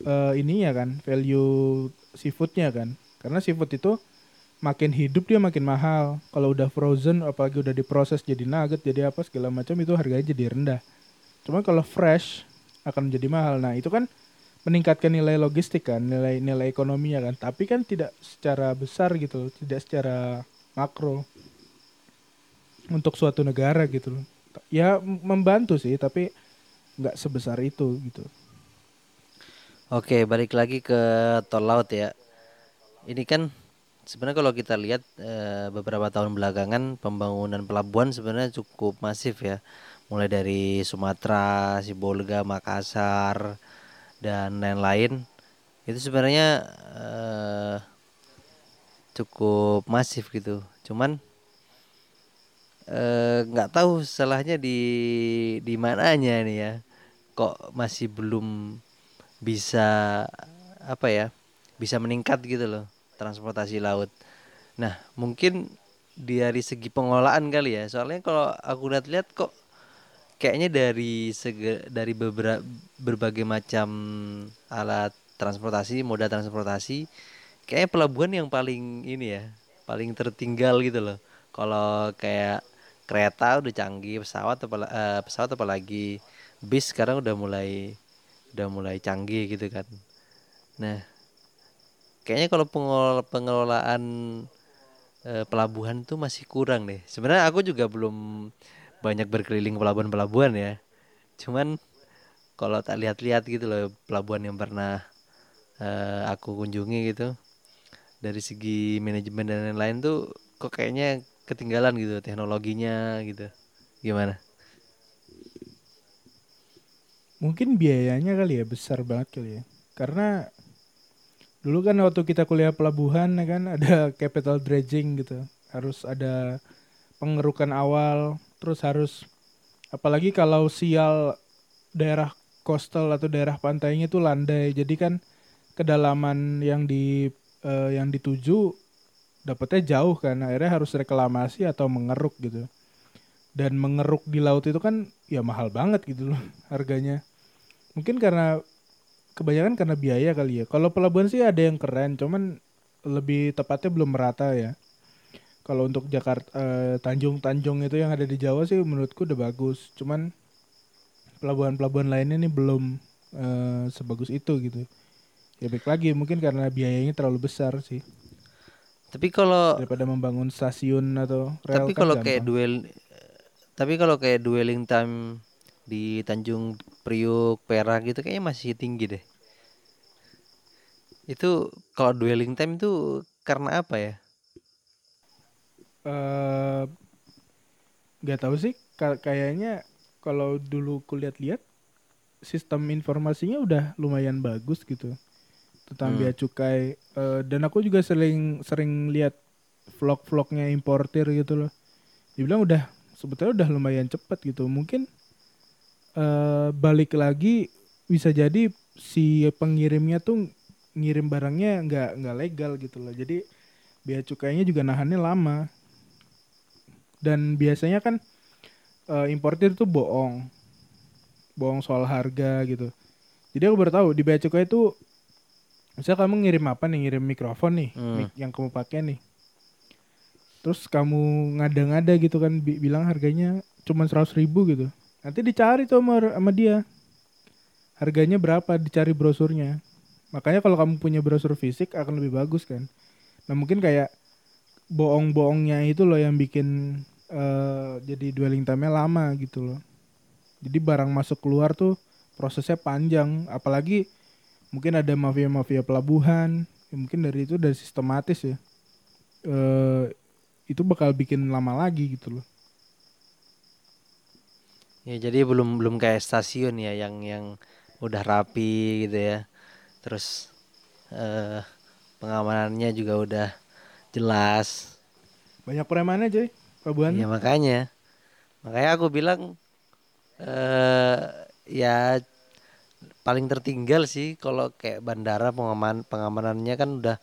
[0.03, 2.99] eh, ininya kan, value seafoodnya kan.
[3.23, 3.95] Karena seafood itu
[4.57, 6.17] makin hidup dia makin mahal.
[6.33, 10.53] Kalau udah frozen apalagi udah diproses jadi nugget jadi apa segala macam itu harganya jadi
[10.53, 10.81] rendah.
[11.45, 12.43] Cuma kalau fresh
[12.83, 13.55] akan menjadi mahal.
[13.61, 14.07] Nah, itu kan
[14.67, 17.35] meningkatkan nilai logistik kan, nilai nilai ekonominya kan.
[17.51, 20.43] Tapi kan tidak secara besar gitu, tidak secara
[20.75, 21.23] makro
[22.91, 24.15] untuk suatu negara gitu.
[24.73, 26.33] Ya membantu sih, tapi
[26.97, 28.25] nggak sebesar itu gitu.
[29.87, 30.99] Oke, balik lagi ke
[31.47, 32.11] tol laut ya.
[33.07, 33.47] Ini kan
[34.07, 39.59] sebenarnya kalau kita lihat e, beberapa tahun belakangan pembangunan pelabuhan sebenarnya cukup masif ya.
[40.07, 43.59] Mulai dari Sumatera, Sibolga, Makassar
[44.23, 45.27] dan lain-lain.
[45.83, 46.63] Itu sebenarnya
[46.95, 47.07] e,
[49.19, 50.63] cukup masif gitu.
[50.87, 51.19] Cuman
[52.87, 54.79] eh, nggak e, tahu salahnya di
[55.59, 56.73] di mananya nih ya.
[57.35, 58.79] Kok masih belum
[59.43, 60.25] bisa
[60.81, 61.25] apa ya
[61.77, 64.13] bisa meningkat gitu loh transportasi laut.
[64.77, 65.67] Nah mungkin
[66.17, 67.83] dari segi pengelolaan kali ya.
[67.89, 69.51] Soalnya kalau aku lihat-lihat kok
[70.37, 72.61] kayaknya dari sege, dari beberapa
[73.01, 73.89] berbagai macam
[74.69, 77.05] alat transportasi moda transportasi
[77.69, 79.43] kayaknya pelabuhan yang paling ini ya
[79.89, 81.17] paling tertinggal gitu loh.
[81.53, 82.61] Kalau kayak
[83.09, 86.21] kereta udah canggih pesawat apa uh, pesawat apalagi
[86.59, 87.95] bis sekarang udah mulai
[88.53, 89.85] udah mulai canggih gitu kan.
[90.77, 91.01] Nah
[92.27, 94.03] kayaknya kalau pengelola, pengelolaan
[95.23, 96.99] e, pelabuhan tuh masih kurang deh.
[97.07, 98.15] Sebenarnya aku juga belum
[99.05, 100.73] banyak berkeliling pelabuhan-pelabuhan ya.
[101.41, 101.79] Cuman
[102.59, 104.99] kalau tak lihat-lihat gitu loh pelabuhan yang pernah
[105.79, 105.89] e,
[106.27, 107.27] aku kunjungi gitu
[108.19, 110.17] dari segi manajemen dan lain-lain tuh
[110.59, 113.47] kok kayaknya ketinggalan gitu teknologinya gitu.
[114.03, 114.35] Gimana?
[117.37, 119.63] Mungkin biayanya kali ya besar banget kali ya.
[119.93, 120.49] Karena
[121.67, 125.43] dulu kan waktu kita kuliah pelabuhan ya kan ada capital dredging gitu.
[125.75, 126.63] Harus ada
[127.19, 129.27] pengerukan awal, terus harus
[129.91, 131.35] apalagi kalau sial
[131.91, 132.31] daerah
[132.63, 134.71] coastal atau daerah pantainya itu landai.
[134.71, 135.13] Jadi kan
[135.75, 137.27] kedalaman yang di
[137.67, 138.71] uh, yang dituju
[139.43, 140.39] dapatnya jauh kan.
[140.47, 142.63] Akhirnya harus reklamasi atau mengeruk gitu
[143.57, 146.39] dan mengeruk di laut itu kan ya mahal banget gitu loh
[146.71, 147.25] harganya.
[147.97, 148.63] Mungkin karena
[149.37, 150.65] kebanyakan karena biaya kali ya.
[150.65, 152.57] Kalau pelabuhan sih ada yang keren, cuman
[153.05, 154.73] lebih tepatnya belum merata ya.
[155.61, 159.93] Kalau untuk Jakarta eh, Tanjung-Tanjung itu yang ada di Jawa sih menurutku udah bagus.
[159.93, 160.33] Cuman
[161.37, 162.97] pelabuhan-pelabuhan lainnya nih belum
[163.37, 164.81] eh, sebagus itu gitu.
[165.61, 168.01] Ya baik lagi mungkin karena biayanya terlalu besar sih.
[169.07, 172.83] Tapi kalau daripada membangun stasiun atau rel Tapi kan kalau kayak duel
[173.77, 175.37] tapi kalau kayak dwelling time
[175.85, 176.73] di Tanjung
[177.07, 179.23] Priuk, Perak gitu kayaknya masih tinggi deh.
[181.23, 184.13] Itu kalau dwelling time itu karena apa ya?
[186.03, 186.83] Uh,
[188.27, 189.87] gak tahu sih, kayaknya
[190.19, 191.63] kalau dulu kulihat-lihat
[192.43, 195.15] sistem informasinya udah lumayan bagus gitu
[195.87, 196.19] tentang hmm.
[196.19, 199.39] bea cukai uh, dan aku juga sering sering lihat
[199.95, 201.71] vlog-vlognya importir gitu loh.
[202.35, 202.83] Dibilang udah
[203.15, 205.07] sebetulnya udah lumayan cepet gitu mungkin
[206.17, 207.69] uh, balik lagi
[208.09, 210.49] bisa jadi si pengirimnya tuh
[210.97, 213.13] ngirim barangnya nggak nggak legal gitu loh.
[213.13, 213.45] Jadi
[214.01, 215.69] bea cukainya juga nahannya lama.
[217.21, 218.17] Dan biasanya kan
[219.09, 220.49] uh, importir tuh bohong.
[221.53, 222.89] Bohong soal harga gitu.
[223.53, 224.93] Jadi aku baru tahu di bea cukai itu
[225.97, 226.99] misalnya kamu ngirim apa nih?
[227.05, 228.37] Ngirim mikrofon nih hmm.
[228.37, 229.19] yang kamu pakai nih.
[230.65, 234.91] Terus kamu ngada-ngada gitu kan bi bilang harganya cuma seratus ribu gitu
[235.27, 236.87] nanti dicari tuh sama, sama dia.
[237.99, 238.79] Harganya berapa?
[238.79, 239.83] Dicari brosurnya.
[240.31, 242.87] Makanya kalau kamu punya brosur fisik akan lebih bagus kan?
[243.43, 244.07] Nah mungkin kayak
[244.87, 249.79] bohong-bohongnya itu loh yang bikin uh, jadi dwelling time-nya lama gitu loh.
[250.63, 251.99] Jadi barang masuk keluar tuh
[252.39, 253.43] prosesnya panjang.
[253.51, 254.07] Apalagi
[254.71, 256.63] mungkin ada mafia-mafia pelabuhan.
[256.87, 258.55] Ya mungkin dari itu dari sistematis ya.
[259.43, 260.07] Uh,
[260.67, 262.45] itu bakal bikin lama lagi gitu loh.
[265.07, 267.55] Ya jadi belum belum kayak stasiun ya yang yang
[268.03, 269.39] udah rapi gitu ya.
[270.03, 270.51] Terus
[271.15, 271.63] eh,
[272.19, 273.47] pengamanannya juga udah
[274.11, 274.99] jelas.
[275.63, 276.47] Banyak premannya Joy,
[276.83, 277.15] pelabuhan.
[277.15, 277.87] Ya makanya.
[278.67, 279.55] Makanya aku bilang
[280.43, 281.23] eh
[281.71, 282.19] ya
[283.23, 287.17] paling tertinggal sih kalau kayak bandara pengaman pengamanannya kan udah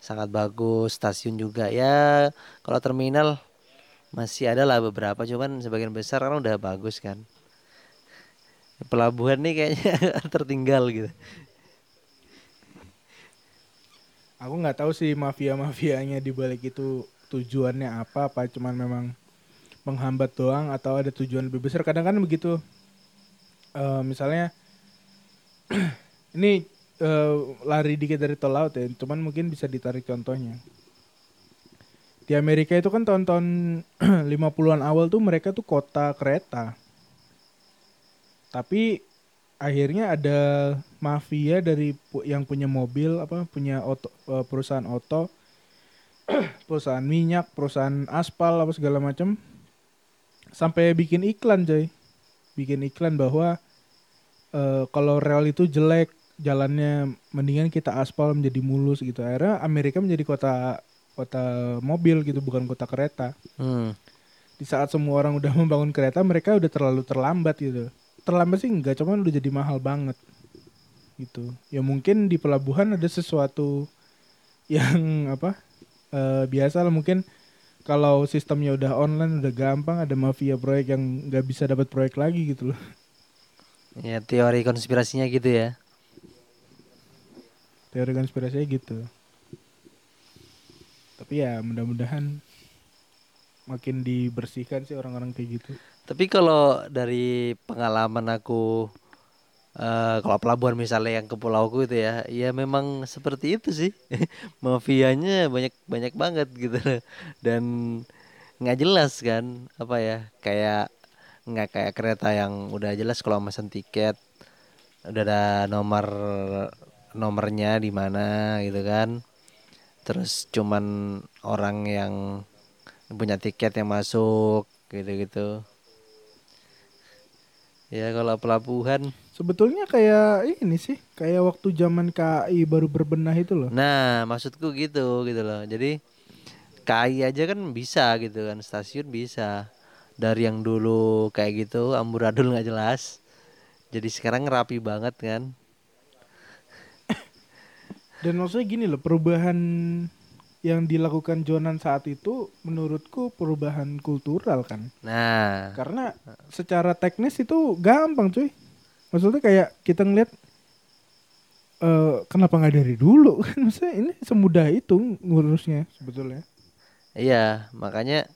[0.00, 2.28] sangat bagus stasiun juga ya
[2.64, 3.36] kalau terminal
[4.10, 7.22] masih ada lah beberapa cuman sebagian besar kan udah bagus kan
[8.90, 9.94] pelabuhan nih kayaknya
[10.34, 11.10] tertinggal gitu
[14.40, 19.04] Aku nggak tahu sih mafia-mafianya di balik itu tujuannya apa, apa cuman memang
[19.84, 21.84] menghambat doang atau ada tujuan lebih besar.
[21.84, 22.56] Kadang kan begitu.
[23.76, 24.48] Eh, misalnya
[26.40, 26.64] ini
[27.04, 27.34] eh,
[27.68, 30.56] lari dikit dari tol laut ya, cuman mungkin bisa ditarik contohnya.
[32.30, 33.46] Di Amerika itu kan tahun-tahun
[34.30, 36.78] 50-an awal tuh mereka tuh kota kereta.
[38.54, 39.02] Tapi
[39.58, 40.38] akhirnya ada
[41.02, 41.90] mafia dari
[42.22, 45.26] yang punya mobil apa punya oto, eh, perusahaan oto
[46.70, 49.34] perusahaan minyak perusahaan aspal apa segala macam
[50.54, 51.90] sampai bikin iklan coy.
[52.54, 53.58] Bikin iklan bahwa
[54.54, 59.18] eh, kalau rel itu jelek jalannya mendingan kita aspal menjadi mulus gitu.
[59.18, 60.78] Akhirnya Amerika menjadi kota
[61.20, 63.36] kota mobil gitu bukan kota kereta.
[63.60, 63.92] Hmm.
[64.60, 67.88] di saat semua orang udah membangun kereta mereka udah terlalu terlambat gitu.
[68.24, 70.16] Terlambat sih enggak cuman udah jadi mahal banget
[71.16, 71.52] gitu.
[71.72, 73.88] Ya mungkin di pelabuhan ada sesuatu
[74.68, 75.00] yang
[75.34, 75.56] apa
[76.12, 76.92] eh, biasa lah.
[76.92, 77.24] Mungkin
[77.88, 82.52] kalau sistemnya udah online udah gampang ada mafia proyek yang nggak bisa dapat proyek lagi
[82.52, 82.80] gitu loh.
[84.04, 85.80] Ya teori konspirasinya gitu ya.
[87.90, 89.02] teori konspirasinya gitu
[91.30, 92.42] tapi ya mudah-mudahan
[93.70, 98.90] makin dibersihkan sih orang-orang kayak gitu Tapi kalau dari pengalaman aku
[99.78, 103.92] eh kalau pelabuhan misalnya yang ke pulauku itu ya, ya memang seperti itu sih.
[104.64, 106.78] Mafianya banyak banyak banget gitu.
[107.38, 107.62] Dan
[108.58, 110.90] nggak jelas kan apa ya kayak
[111.46, 114.18] nggak kayak kereta yang udah jelas kalau pesan tiket
[115.06, 116.06] udah ada nomor
[117.14, 119.22] nomornya di mana gitu kan.
[120.10, 120.84] Terus cuman
[121.46, 122.14] orang yang
[123.06, 125.62] punya tiket yang masuk gitu-gitu.
[127.94, 133.70] Ya kalau pelabuhan Sebetulnya kayak ini sih, kayak waktu zaman KAI baru berbenah itu loh.
[133.70, 135.62] Nah, maksudku gitu gitu loh.
[135.62, 136.02] Jadi
[136.82, 139.70] KAI aja kan bisa gitu kan, stasiun bisa.
[140.18, 143.22] Dari yang dulu kayak gitu amburadul nggak jelas.
[143.94, 145.54] Jadi sekarang rapi banget kan.
[148.20, 149.58] Dan maksudnya gini loh, perubahan
[150.60, 154.92] yang dilakukan Jonan saat itu menurutku perubahan kultural kan.
[155.00, 156.12] Nah, Karena
[156.52, 158.52] secara teknis itu gampang cuy.
[159.10, 160.30] Maksudnya kayak kita ngeliat
[161.80, 166.44] eh kenapa nggak dari dulu kan maksudnya ini semudah itu ngurusnya sebetulnya.
[167.16, 168.28] iya makanya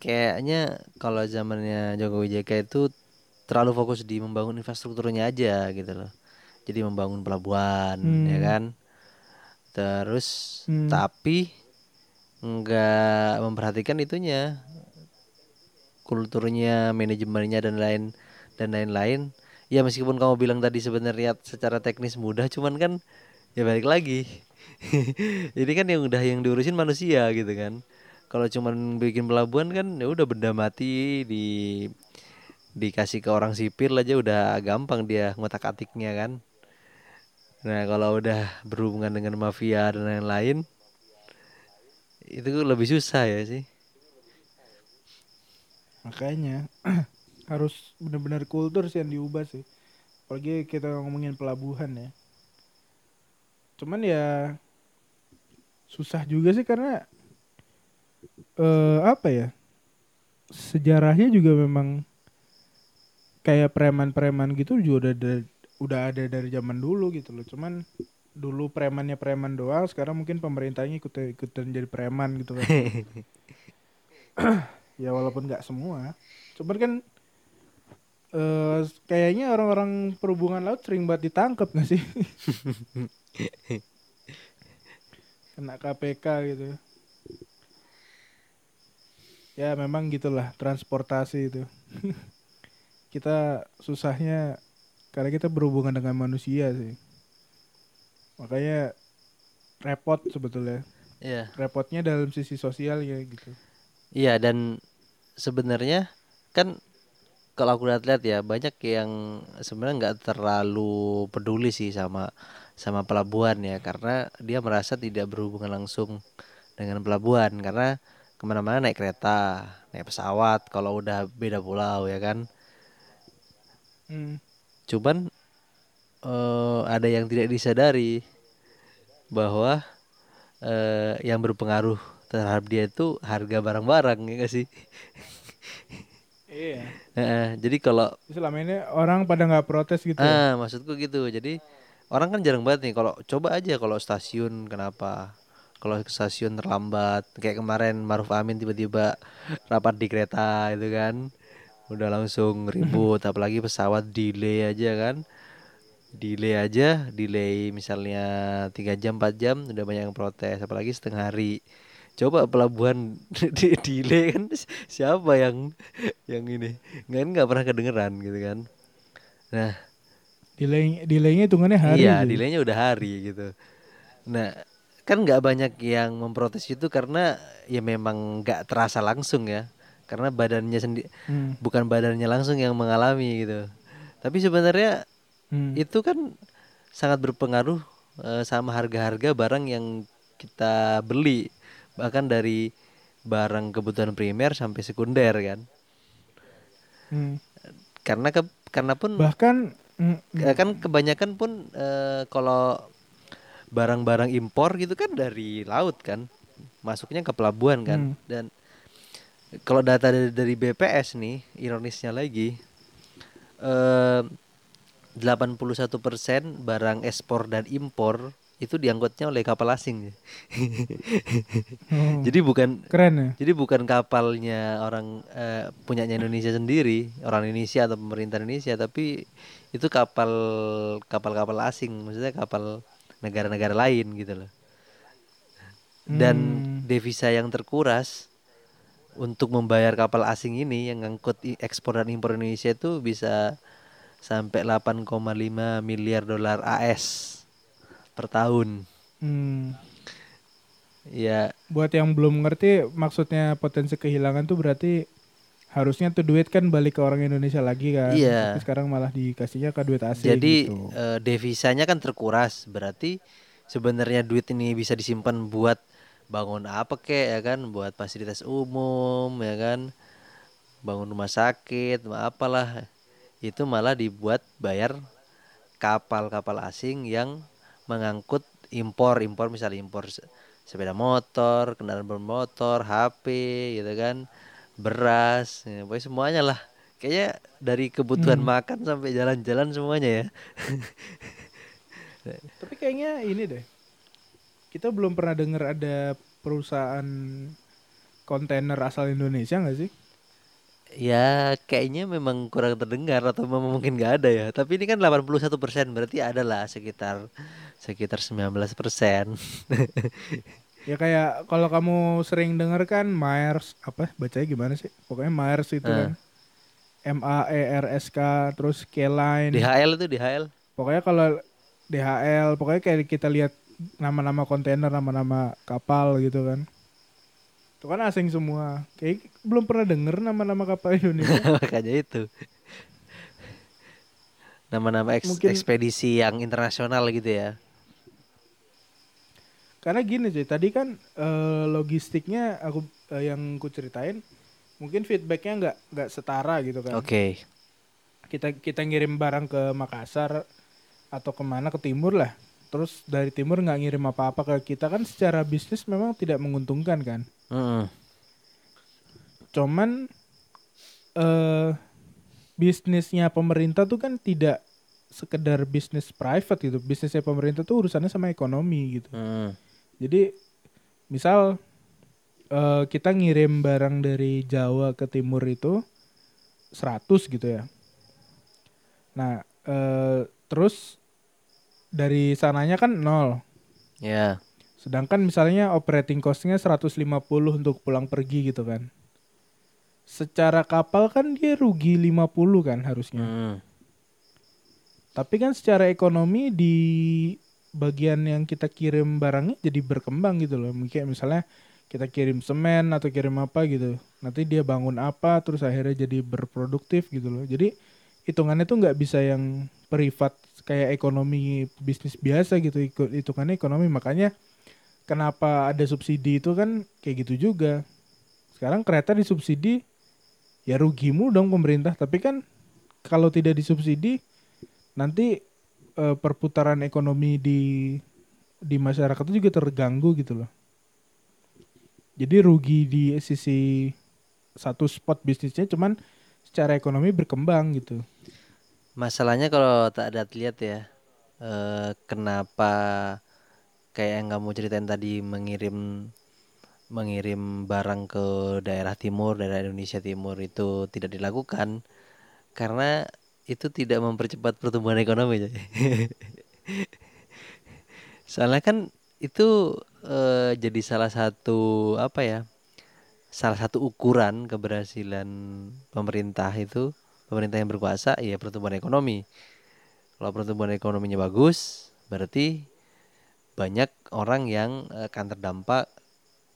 [0.00, 2.88] kayaknya kalau zamannya Jokowi JK itu
[3.44, 6.10] terlalu fokus di membangun infrastrukturnya aja gitu loh.
[6.64, 8.46] Jadi membangun pelabuhan ya Hmm.
[8.48, 8.62] kan.
[9.74, 10.86] Terus Hmm.
[10.88, 11.50] tapi
[12.40, 14.62] nggak memperhatikan itunya.
[16.04, 18.02] Kulturnya manajemennya dan lain
[18.60, 19.34] dan lain-lain.
[19.72, 22.92] Ya meskipun kamu bilang tadi sebenarnya secara teknis mudah cuman kan
[23.58, 24.28] ya balik lagi.
[25.58, 27.80] Jadi kan yang udah yang diurusin manusia gitu kan.
[28.28, 31.44] Kalau cuman bikin pelabuhan kan ya udah benda mati di
[32.74, 36.30] dikasih ke orang sipil aja udah gampang dia ngotak atiknya kan
[37.64, 40.68] nah kalau udah berhubungan dengan mafia dan lain-lain
[42.28, 43.64] itu lebih susah ya sih
[46.04, 46.68] Makanya
[47.50, 49.64] harus benar-benar kultur sih yang diubah sih.
[50.24, 52.08] Apalagi kita ngomongin pelabuhan ya.
[53.80, 54.54] Cuman ya
[55.88, 57.08] susah juga sih karena
[58.60, 59.48] eh apa ya?
[60.52, 62.04] Sejarahnya juga memang
[63.40, 65.32] kayak preman-preman gitu juga udah ada,
[65.82, 67.46] udah ada dari zaman dulu gitu loh.
[67.46, 67.82] Cuman
[68.34, 72.66] dulu premannya preman doang, sekarang mungkin pemerintahnya ikut ikutan jadi preman gitu kan.
[74.98, 76.14] ya walaupun nggak semua
[76.54, 76.92] cuman kan
[78.34, 82.02] eh kayaknya orang-orang perhubungan laut sering banget ditangkap nggak sih
[85.54, 86.66] kena KPK gitu
[89.54, 91.62] ya memang gitulah transportasi itu
[93.14, 94.58] kita susahnya
[95.14, 96.98] karena kita berhubungan dengan manusia sih.
[98.42, 98.98] Makanya
[99.86, 100.82] repot sebetulnya.
[101.22, 101.54] Iya.
[101.54, 103.54] Repotnya dalam sisi sosial ya gitu.
[104.10, 104.82] Iya dan
[105.38, 106.10] sebenarnya
[106.50, 106.82] kan
[107.54, 109.10] kalau aku lihat-lihat ya banyak yang
[109.62, 112.34] sebenarnya nggak terlalu peduli sih sama
[112.74, 113.78] sama pelabuhan ya.
[113.78, 116.18] Karena dia merasa tidak berhubungan langsung
[116.74, 117.54] dengan pelabuhan.
[117.62, 118.02] Karena
[118.34, 119.62] ke mana-mana naik kereta
[119.94, 122.50] naik pesawat kalau udah beda pulau ya kan.
[124.10, 124.42] Hmm.
[124.86, 125.28] Cuman
[126.24, 128.22] eh, ada yang tidak disadari
[129.32, 129.82] bahwa
[130.62, 131.98] eh, yang berpengaruh
[132.30, 134.66] terhadap dia itu harga barang-barang ya nggak sih
[136.54, 136.86] Iya.
[137.18, 140.22] Heeh, jadi kalau Selama ini orang pada nggak protes gitu.
[140.22, 140.30] ya?
[140.30, 141.58] ah maksudku gitu jadi
[142.14, 145.34] orang kan jarang banget nih kalau coba aja kalau stasiun kenapa
[145.82, 149.18] kalau ke stasiun terlambat kayak kemarin Maruf Amin tiba-tiba
[149.66, 151.14] rapat di kereta itu kan
[151.92, 155.16] udah langsung ribut apalagi pesawat delay aja kan.
[156.14, 158.24] Delay aja delay misalnya
[158.70, 161.60] tiga jam 4 jam udah banyak yang protes apalagi setengah hari.
[162.14, 163.18] Coba pelabuhan
[163.58, 164.46] di delay kan
[164.86, 165.74] siapa yang
[166.30, 166.78] yang ini?
[167.10, 168.58] Nggak nggak pernah kedengeran gitu kan.
[169.50, 169.72] Nah.
[170.54, 172.30] Delay delaynya hitungannya hari iya sih.
[172.30, 173.58] delaynya udah hari gitu.
[174.30, 174.54] Nah
[175.02, 179.66] kan nggak banyak yang memprotes itu karena ya memang nggak terasa langsung ya
[180.04, 183.68] karena badannya sendiri Hmm, bukan badannya langsung yang mengalami gitu
[184.20, 185.04] tapi sebenarnya
[185.52, 185.76] hmm.
[185.76, 186.36] itu kan
[186.94, 187.80] sangat berpengaruh
[188.22, 190.04] eh, sama harga-harga barang yang
[190.38, 191.48] kita beli
[191.96, 192.74] bahkan dari
[193.24, 195.60] barang kebutuhan primer sampai sekunder kan
[197.12, 197.38] Hmm.
[198.02, 198.42] karena ke
[198.74, 200.18] karena pun bahkan mm,
[200.56, 202.80] kan kebanyakan pun eh, kalau
[203.70, 206.26] barang-barang impor gitu kan dari laut kan
[206.82, 208.18] masuknya ke pelabuhan kan Hmm.
[208.26, 208.44] dan
[209.62, 212.58] kalau data dari, dari BPS nih ironisnya lagi
[213.62, 214.22] eh
[215.14, 220.10] 81% barang ekspor dan impor itu diangkutnya oleh kapal asing.
[221.94, 227.82] oh, Jadi bukan keren ya jadi bukan kapalnya orang eh, punyanya Indonesia sendiri, orang Indonesia
[227.90, 229.26] atau pemerintah Indonesia, tapi
[229.74, 230.30] itu kapal
[231.10, 232.86] kapal-kapal asing, maksudnya kapal
[233.18, 234.50] negara-negara lain gitu loh.
[236.04, 236.84] Dan Hmm.
[236.84, 238.28] devisa yang terkuras
[239.16, 243.56] untuk membayar kapal asing ini yang ngangkut ekspor dan impor Indonesia itu bisa
[244.18, 245.04] sampai 8,5
[245.84, 247.44] miliar dolar AS
[248.16, 248.88] per tahun.
[249.20, 249.76] Hmm.
[251.04, 254.92] Ya, buat yang belum ngerti maksudnya potensi kehilangan tuh berarti
[255.74, 258.54] harusnya tuh duit kan balik ke orang Indonesia lagi kan Iya.
[258.54, 260.94] tapi sekarang malah dikasihnya ke duit asing jadi gitu.
[260.94, 263.18] eh, devisanya kan terkuras, berarti
[263.66, 265.82] sebenarnya duit ini bisa disimpan buat
[266.32, 269.80] bangun apa kek ya kan, buat fasilitas umum ya kan,
[270.86, 272.86] bangun rumah sakit, ma- apalah.
[273.42, 274.96] Itu malah dibuat bayar
[275.82, 277.42] kapal-kapal asing yang
[277.90, 280.24] mengangkut impor, impor misalnya impor se-
[280.64, 283.26] sepeda motor, kendaraan bermotor, HP
[283.80, 284.16] gitu kan,
[284.80, 286.58] beras, ya, pokoknya semuanya lah.
[287.00, 288.40] Kayaknya dari kebutuhan Hmm.
[288.40, 290.26] makan sampai jalan-jalan semuanya ya.
[292.60, 293.64] tapi kayaknya ini deh
[294.74, 297.06] kita belum pernah dengar ada perusahaan
[298.26, 299.90] kontainer asal Indonesia nggak sih
[300.94, 304.46] Ya kayaknya memang kurang terdengar atau memang mungkin nggak ada ya.
[304.54, 307.26] Tapi ini kan 81% berarti ada lah sekitar
[307.82, 309.34] sekitar 19%.
[310.90, 315.82] ya kayak kalau kamu sering denger kan Myers apa bacanya gimana sih pokoknya Myers itu
[315.82, 315.96] Eh.
[315.98, 316.10] kan
[317.04, 318.18] M A E R S K
[318.54, 320.44] terus K-Line DHL itu DHL.
[320.78, 321.26] Pokoknya kalau
[321.90, 323.50] DHL, pokoknya kayak kita lihat
[323.96, 326.66] nama-nama kontainer, nama-nama kapal gitu kan.
[327.76, 328.86] Itu kan asing semua.
[328.94, 331.40] Kayak belum pernah denger nama-nama kapal Indonesia.
[331.58, 332.22] Makanya itu.
[334.68, 337.50] Nama-nama eks- Mungkin- ekspedisi yang internasional gitu ya.
[339.78, 342.80] Karena gini sih, tadi kan eh, logistiknya aku
[343.12, 344.24] eh, yang ku ceritain,
[344.80, 346.96] mungkin feedbacknya nggak nggak setara gitu kan.
[346.96, 347.44] Oke.
[348.24, 350.48] Kita kita ngirim barang ke Makassar
[351.12, 352.32] atau ke mana ke timur lah.
[352.74, 357.20] Terus dari timur nggak ngirim apa-apa ke kita kan secara bisnis memang tidak menguntungkan kan.
[357.46, 357.86] Mm-mm.
[359.54, 360.10] Cuman
[361.14, 361.70] eh
[362.58, 364.58] bisnisnya pemerintah tuh kan tidak
[365.06, 366.82] sekedar bisnis private gitu.
[366.82, 369.06] Bisnisnya pemerintah tuh urusannya sama ekonomi gitu.
[369.14, 369.54] Mm.
[370.02, 370.34] Jadi
[371.06, 371.62] misal
[372.50, 375.78] eh kita ngirim barang dari Jawa ke timur itu
[376.74, 377.62] 100 gitu ya.
[379.14, 380.98] Nah, eh terus
[381.94, 383.38] dari sananya kan nol.
[384.02, 384.42] Ya.
[384.82, 386.98] Sedangkan misalnya operating cost-nya 150
[387.30, 388.90] untuk pulang pergi gitu kan.
[390.04, 392.28] Secara kapal kan dia rugi 50
[392.66, 393.24] kan harusnya.
[393.24, 393.56] Mm.
[395.14, 396.76] Tapi kan secara ekonomi di
[397.70, 400.74] bagian yang kita kirim barangnya jadi berkembang gitu loh.
[400.74, 401.46] Mungkin misalnya
[401.88, 403.96] kita kirim semen atau kirim apa gitu.
[404.18, 407.46] Nanti dia bangun apa terus akhirnya jadi berproduktif gitu loh.
[407.46, 407.72] Jadi
[408.28, 410.34] hitungannya tuh nggak bisa yang privat
[410.64, 413.86] kayak ekonomi bisnis biasa gitu ikut hitungannya ekonomi.
[413.88, 414.32] Makanya
[415.04, 417.84] kenapa ada subsidi itu kan kayak gitu juga.
[418.56, 419.84] Sekarang kereta disubsidi
[420.64, 421.92] ya rugimu dong pemerintah.
[421.92, 422.40] Tapi kan
[423.04, 424.18] kalau tidak disubsidi
[424.96, 425.44] nanti
[425.94, 427.60] eh, perputaran ekonomi di
[428.64, 430.50] di masyarakat itu juga terganggu gitu loh.
[432.16, 433.90] Jadi rugi di sisi
[434.54, 435.98] satu spot bisnisnya cuman
[436.46, 437.98] secara ekonomi berkembang gitu
[438.94, 440.86] Masalahnya kalau tak ada lihat ya,
[441.42, 442.72] eh, kenapa
[443.94, 446.10] kayak yang kamu ceritain tadi mengirim
[446.96, 448.26] mengirim barang ke
[448.66, 451.82] daerah timur, daerah Indonesia Timur itu tidak dilakukan
[452.58, 453.08] karena
[453.50, 455.36] itu tidak mempercepat pertumbuhan ekonomi.
[458.32, 458.76] Soalnya kan
[459.20, 462.40] itu eh, jadi salah satu apa ya?
[463.34, 465.28] Salah satu ukuran keberhasilan
[465.90, 466.94] pemerintah itu,
[467.34, 469.26] pemerintah yang berkuasa ya pertumbuhan ekonomi.
[470.22, 472.62] Kalau pertumbuhan ekonominya bagus, berarti
[473.58, 475.90] banyak orang yang eh, akan terdampak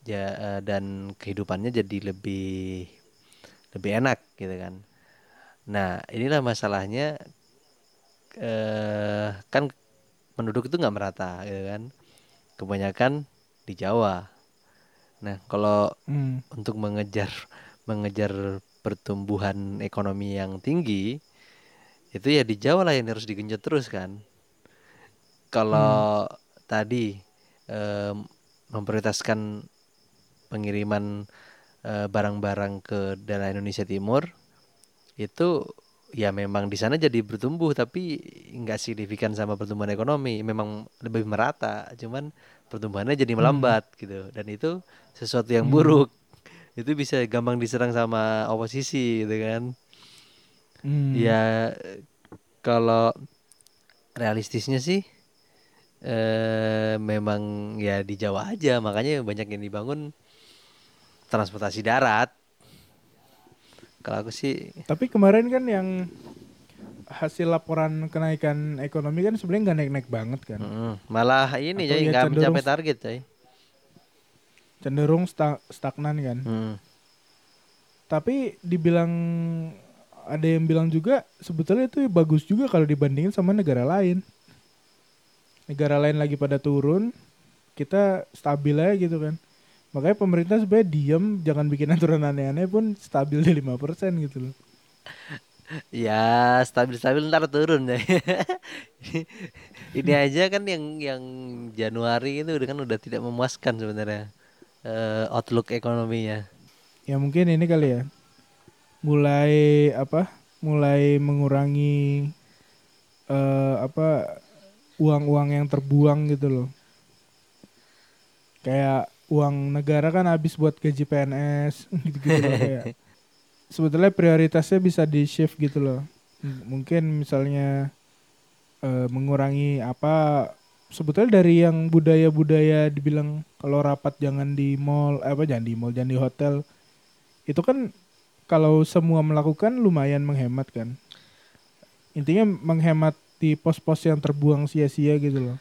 [0.07, 2.87] ya dan kehidupannya jadi lebih
[3.77, 4.81] lebih enak gitu kan.
[5.69, 7.21] Nah, inilah masalahnya
[8.39, 9.69] eh kan
[10.39, 11.83] penduduk itu nggak merata gitu kan.
[12.57, 13.13] Kebanyakan
[13.69, 14.31] di Jawa.
[15.21, 16.41] Nah, kalau Hmm.
[16.55, 17.29] untuk mengejar
[17.89, 21.19] mengejar pertumbuhan ekonomi yang tinggi
[22.09, 24.17] itu ya di Jawa lah yang harus digenjot terus kan.
[25.49, 26.29] Kalau
[26.69, 27.17] tadi
[27.69, 28.25] em,
[28.73, 29.65] memprioritaskan
[30.49, 31.25] pengiriman
[31.85, 34.25] eh, barang-barang ke daerah Indonesia Timur
[35.21, 35.65] itu
[36.09, 38.17] ya memang di sana jadi bertumbuh tapi
[38.57, 40.41] nggak signifikan sama pertumbuhan ekonomi.
[40.41, 42.33] Memang lebih merata cuman
[42.73, 44.33] pertumbuhannya jadi melambat gitu.
[44.33, 44.81] Dan itu
[45.13, 46.18] sesuatu yang buruk
[46.79, 49.63] itu bisa gampang diserang sama oposisi gitu kan?
[50.79, 51.11] Hmm.
[51.19, 51.75] ya
[52.63, 53.11] kalau
[54.15, 55.03] realistisnya sih
[56.07, 58.79] eh memang ya di Jawa aja.
[58.79, 60.15] Makanya banyak yang dibangun
[61.27, 62.31] transportasi darat.
[64.07, 66.07] Kalau aku sih Tapi kemarin kan yang
[67.09, 70.61] hasil laporan kenaikan ekonomi kan sebenarnya nggak naik-naik banget kan.
[70.61, 73.19] mm, malah ini Atau jadi ya nggak mencapai target coy
[74.79, 76.39] Cenderung sta- stagnan kan.
[76.43, 76.75] Hmm.
[78.09, 79.11] Tapi dibilang
[80.29, 84.21] ada yang bilang juga sebetulnya itu bagus juga kalau dibandingin sama negara lain.
[85.69, 87.13] Negara lain lagi pada turun,
[87.77, 89.35] kita stabil aja gitu kan.
[89.93, 94.55] Makanya pemerintah sebenarnya diem, jangan bikin aturan aneh-aneh pun stabil di 5% gitu loh.
[95.93, 98.01] Ya stabil-stabil ntar turun deh.
[99.99, 101.23] Ini aja kan yang yang
[101.77, 104.33] Januari itu udah kan udah tidak memuaskan sebenarnya
[104.85, 106.47] eh, outlook ekonominya.
[107.09, 108.03] Ya mungkin ini kali ya.
[109.01, 109.53] Mulai
[109.95, 110.29] apa?
[110.59, 112.29] Mulai mengurangi
[113.29, 114.41] eh apa
[114.99, 116.69] uang-uang yang terbuang gitu loh.
[118.67, 122.85] Kayak uang negara kan habis buat gaji PNS gitu-gitu loh kayak.
[123.69, 126.01] Sebetulnya prioritasnya bisa di shift gitu loh.
[126.43, 127.93] Mungkin misalnya
[128.83, 130.49] eh, mengurangi apa
[130.89, 135.93] sebetulnya dari yang budaya-budaya dibilang kalau rapat jangan di mall eh, apa jangan di mall
[135.93, 136.55] jangan di hotel
[137.45, 137.93] itu kan
[138.49, 140.97] kalau semua melakukan lumayan menghemat kan
[142.17, 145.59] intinya menghemat di pos-pos yang terbuang sia-sia gitu loh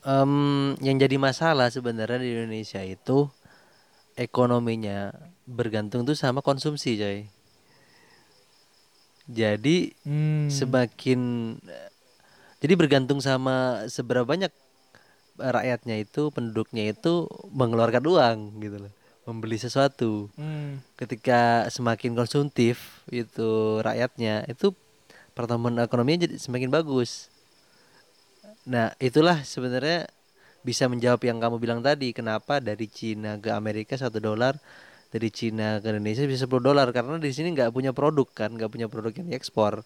[0.00, 0.32] Em,
[0.80, 3.28] yang jadi masalah sebenarnya di Indonesia itu
[4.16, 5.12] ekonominya
[5.44, 7.28] bergantung tuh sama konsumsi, coy.
[9.28, 10.48] Jadi hmm.
[10.48, 11.20] semakin
[12.60, 14.52] jadi bergantung sama seberapa banyak
[15.40, 18.92] eh, rakyatnya itu penduduknya itu mengeluarkan uang gitu loh.
[19.28, 20.28] Membeli sesuatu.
[20.36, 20.80] Hmm.
[20.96, 24.72] ketika semakin konsumtif itu rakyatnya itu
[25.36, 27.32] pertumbuhan ekonominya jadi semakin bagus.
[28.68, 30.08] Nah itulah sebenarnya
[30.60, 32.12] bisa menjawab yang kamu bilang tadi.
[32.12, 34.60] Kenapa dari Cina ke Amerika satu dolar
[35.08, 36.92] dari Cina ke Indonesia bisa 10 dolar?
[36.92, 39.80] Karena di sini nggak punya produk kan nggak punya produk yang diekspor.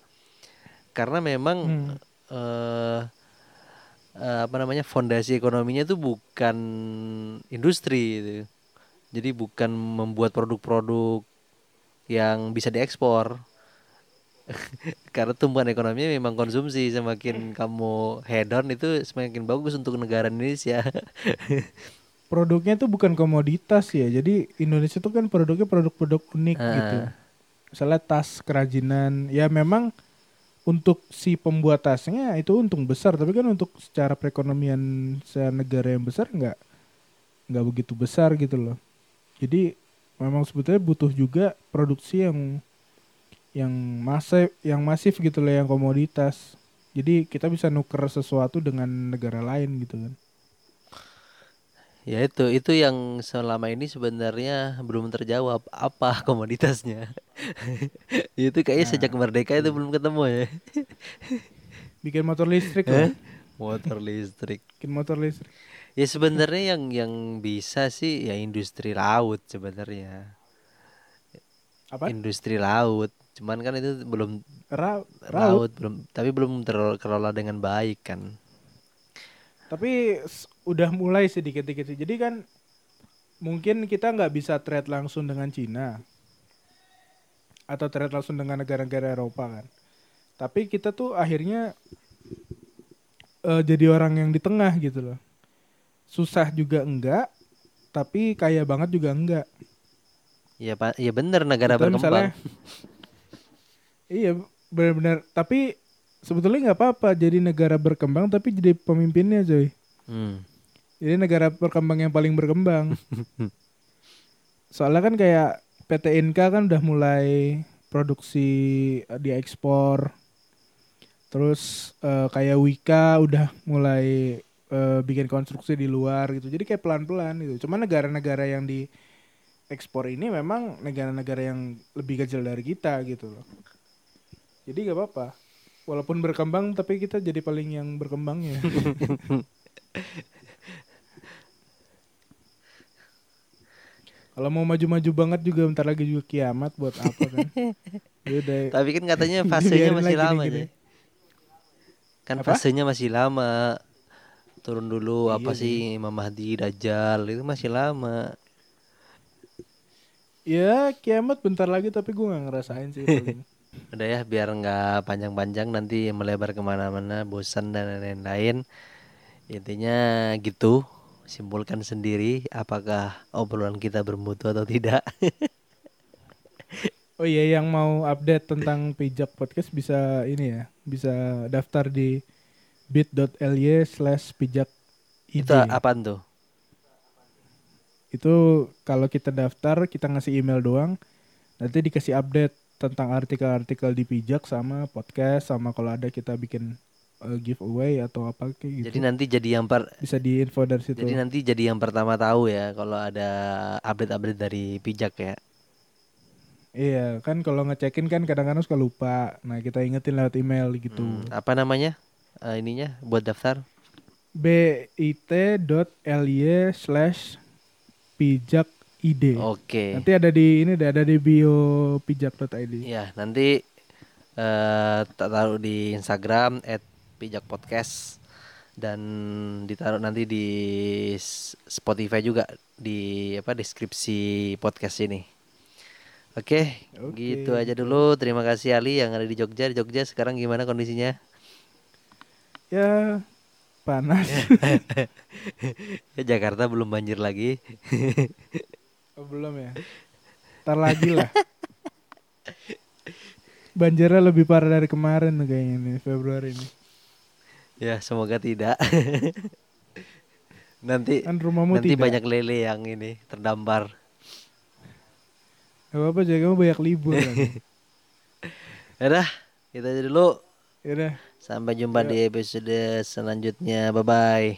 [0.90, 1.94] Karena memang Hmm.
[2.34, 3.00] Eh
[4.18, 6.56] eh, apa namanya fondasi ekonominya itu bukan
[7.48, 8.32] industri gitu.
[9.14, 11.22] Jadi bukan membuat produk-produk
[12.10, 13.38] yang bisa diekspor.
[15.14, 20.84] Karena tumbuhan ekonominya memang konsumsi semakin kamu hedon itu semakin bagus untuk negara Indonesia.
[22.24, 26.72] produknya tuh bukan komoditas ya jadi Indonesia tuh kan produknya produk-produk unik Ah.
[26.74, 26.96] gitu
[27.70, 29.94] misalnya tas kerajinan ya memang
[30.64, 33.14] untuk si pembuat tasnya itu untung besar.
[33.20, 34.80] Tapi kan untuk secara perekonomian
[35.52, 36.56] negara yang besar nggak
[37.52, 38.76] nggak begitu besar gitu loh.
[39.38, 39.76] Jadi
[40.16, 42.58] memang sebetulnya butuh juga produksi yang
[43.54, 43.70] yang
[44.02, 46.56] masif yang masif gitu loh yang komoditas.
[46.94, 50.14] Jadi kita bisa nuker sesuatu dengan negara lain gitu kan
[52.04, 57.08] ya itu itu yang selama ini sebenarnya belum terjawab apa komoditasnya.
[58.38, 60.44] itu kayaknya sejak merdeka itu belum ketemu ya.
[62.04, 63.08] bikin motor listrik loh
[63.58, 64.62] Motor listrik.
[64.78, 65.50] bikin motor listrik
[65.98, 67.12] Ya sebenarnya yang yang
[67.46, 70.34] bisa sih ya industri laut sebenarnya.
[71.90, 73.10] apa Industri laut.
[73.36, 74.30] Cuman kan itu belum
[74.70, 78.20] Ra- laut belum tapi belum terkelola dengan baik kan.
[79.74, 80.22] Tapi
[80.62, 81.98] udah mulai sedikit-sedikit sih.
[81.98, 82.34] Jadi kan
[83.42, 85.98] mungkin kita nggak bisa trade langsung dengan Cina
[87.66, 89.66] atau trade langsung dengan negara-negara Eropa kan.
[90.38, 91.74] Tapi kita tuh akhirnya
[93.42, 95.18] eh, jadi orang yang di tengah gitu loh.
[96.06, 97.26] Susah juga enggak,
[97.90, 99.46] tapi kaya banget juga enggak.
[100.54, 102.30] Ya pak, ya bener negara Kita berkembang.
[102.30, 102.32] misalnya-
[104.06, 104.38] Iya
[104.70, 105.26] benar-benar.
[105.34, 105.74] Tapi
[106.24, 109.68] sebetulnya nggak apa-apa jadi negara berkembang tapi jadi pemimpinnya coy.
[110.08, 110.40] Hmm.
[110.98, 112.96] Jadi negara berkembang yang paling berkembang.
[114.74, 117.60] Soalnya kan kayak PT Inka kan udah mulai
[117.92, 118.48] produksi
[119.04, 120.10] eh, diekspor.
[121.28, 124.40] Terus eh, kayak Wika udah mulai
[124.72, 126.48] eh, bikin konstruksi di luar gitu.
[126.48, 127.68] Jadi kayak pelan-pelan gitu.
[127.68, 128.88] Cuma negara-negara yang di
[129.68, 133.44] ekspor ini memang negara-negara yang lebih kecil dari kita gitu loh.
[134.64, 135.43] Jadi gak apa-apa.
[135.84, 138.56] Walaupun berkembang tapi kita jadi paling yang berkembangnya.
[144.34, 147.48] Kalau mau maju-maju banget juga bentar lagi juga kiamat buat apa kan?
[148.24, 148.60] Ya udah.
[148.72, 150.48] Tapi kan katanya fasenya masih lama nih.
[150.48, 150.62] gini.
[152.24, 152.56] Kan Apa?
[152.56, 153.76] fasenya masih lama.
[154.64, 158.32] Turun dulu Iya apa sih Imam Mahdi Dajjal itu masih lama.
[160.48, 163.04] Ya kiamat bentar lagi tapi gue nggak ngerasain sih.
[163.94, 168.66] Udah ya biar nggak panjang-panjang nanti melebar ke mana-mana, bosan dan lain-lain.
[169.46, 170.82] Intinya gitu.
[171.24, 175.00] Simpulkan sendiri apakah obrolan kita bermutu atau tidak.
[177.14, 182.18] Oh iya yang mau update tentang pijak podcast bisa ini ya, bisa daftar di
[182.90, 184.66] bit.ly slash pijak.
[185.30, 186.18] Itu apaan tuh?
[188.10, 190.98] Itu kalau kita daftar kita ngasih email doang,
[191.62, 196.74] nanti dikasih update tentang artikel-artikel di pijak sama podcast sama kalau ada kita bikin
[197.22, 198.86] uh, giveaway atau apa kayak gitu.
[198.90, 200.98] Jadi nanti jadi yang per bisa di info dari situ.
[200.98, 203.28] jadi nanti jadi yang pertama tahu ya kalau ada
[203.80, 205.34] update-update dari pijak ya.
[206.74, 209.38] Iya, kan kalau ngecekin kan kadang-kadang suka lupa.
[209.46, 211.06] Nah, kita ingetin lewat email gitu.
[211.06, 211.94] Hmm, apa namanya?
[212.42, 213.62] Eh, ininya buat daftar?
[214.34, 215.14] bit.ly
[216.74, 217.38] slash
[218.18, 218.66] pijak
[219.04, 219.36] id.
[219.36, 220.00] Oke.
[220.00, 222.74] Nanti ada di ini ada di bio pijak.id.
[222.88, 223.60] Ya, nanti
[224.34, 226.64] eh tak taruh di Instagram
[227.20, 228.18] @pijakpodcast
[228.74, 228.98] dan
[229.70, 230.46] ditaruh nanti di
[231.68, 232.42] Spotify juga
[232.74, 235.22] di apa deskripsi podcast ini.
[236.34, 238.18] Oke, Oke, gitu aja dulu.
[238.18, 239.70] Terima kasih Ali yang ada di Jogja.
[239.70, 241.14] Di Jogja sekarang gimana kondisinya?
[242.72, 243.22] Ya
[243.86, 244.26] panas.
[246.14, 247.58] Ya Jakarta belum banjir lagi.
[249.14, 249.70] Oh, belum ya.
[250.66, 251.30] Ntar lagi lah.
[253.74, 256.66] Banjirnya lebih parah dari kemarin tuh kayaknya nih Februari ini.
[257.82, 258.78] ya, semoga tidak.
[260.84, 262.02] nanti Kan rumahmu nanti tidak.
[262.06, 263.90] banyak lele yang ini terdampar.
[265.90, 267.34] Gak apa-apa jadi kamu banyak libur kan.
[269.02, 269.28] Yaudah,
[269.70, 270.38] kita aja dulu.
[270.82, 271.12] Yaudah.
[271.38, 273.90] Sampai jumpa di episode selanjutnya.
[273.90, 274.48] Bye bye.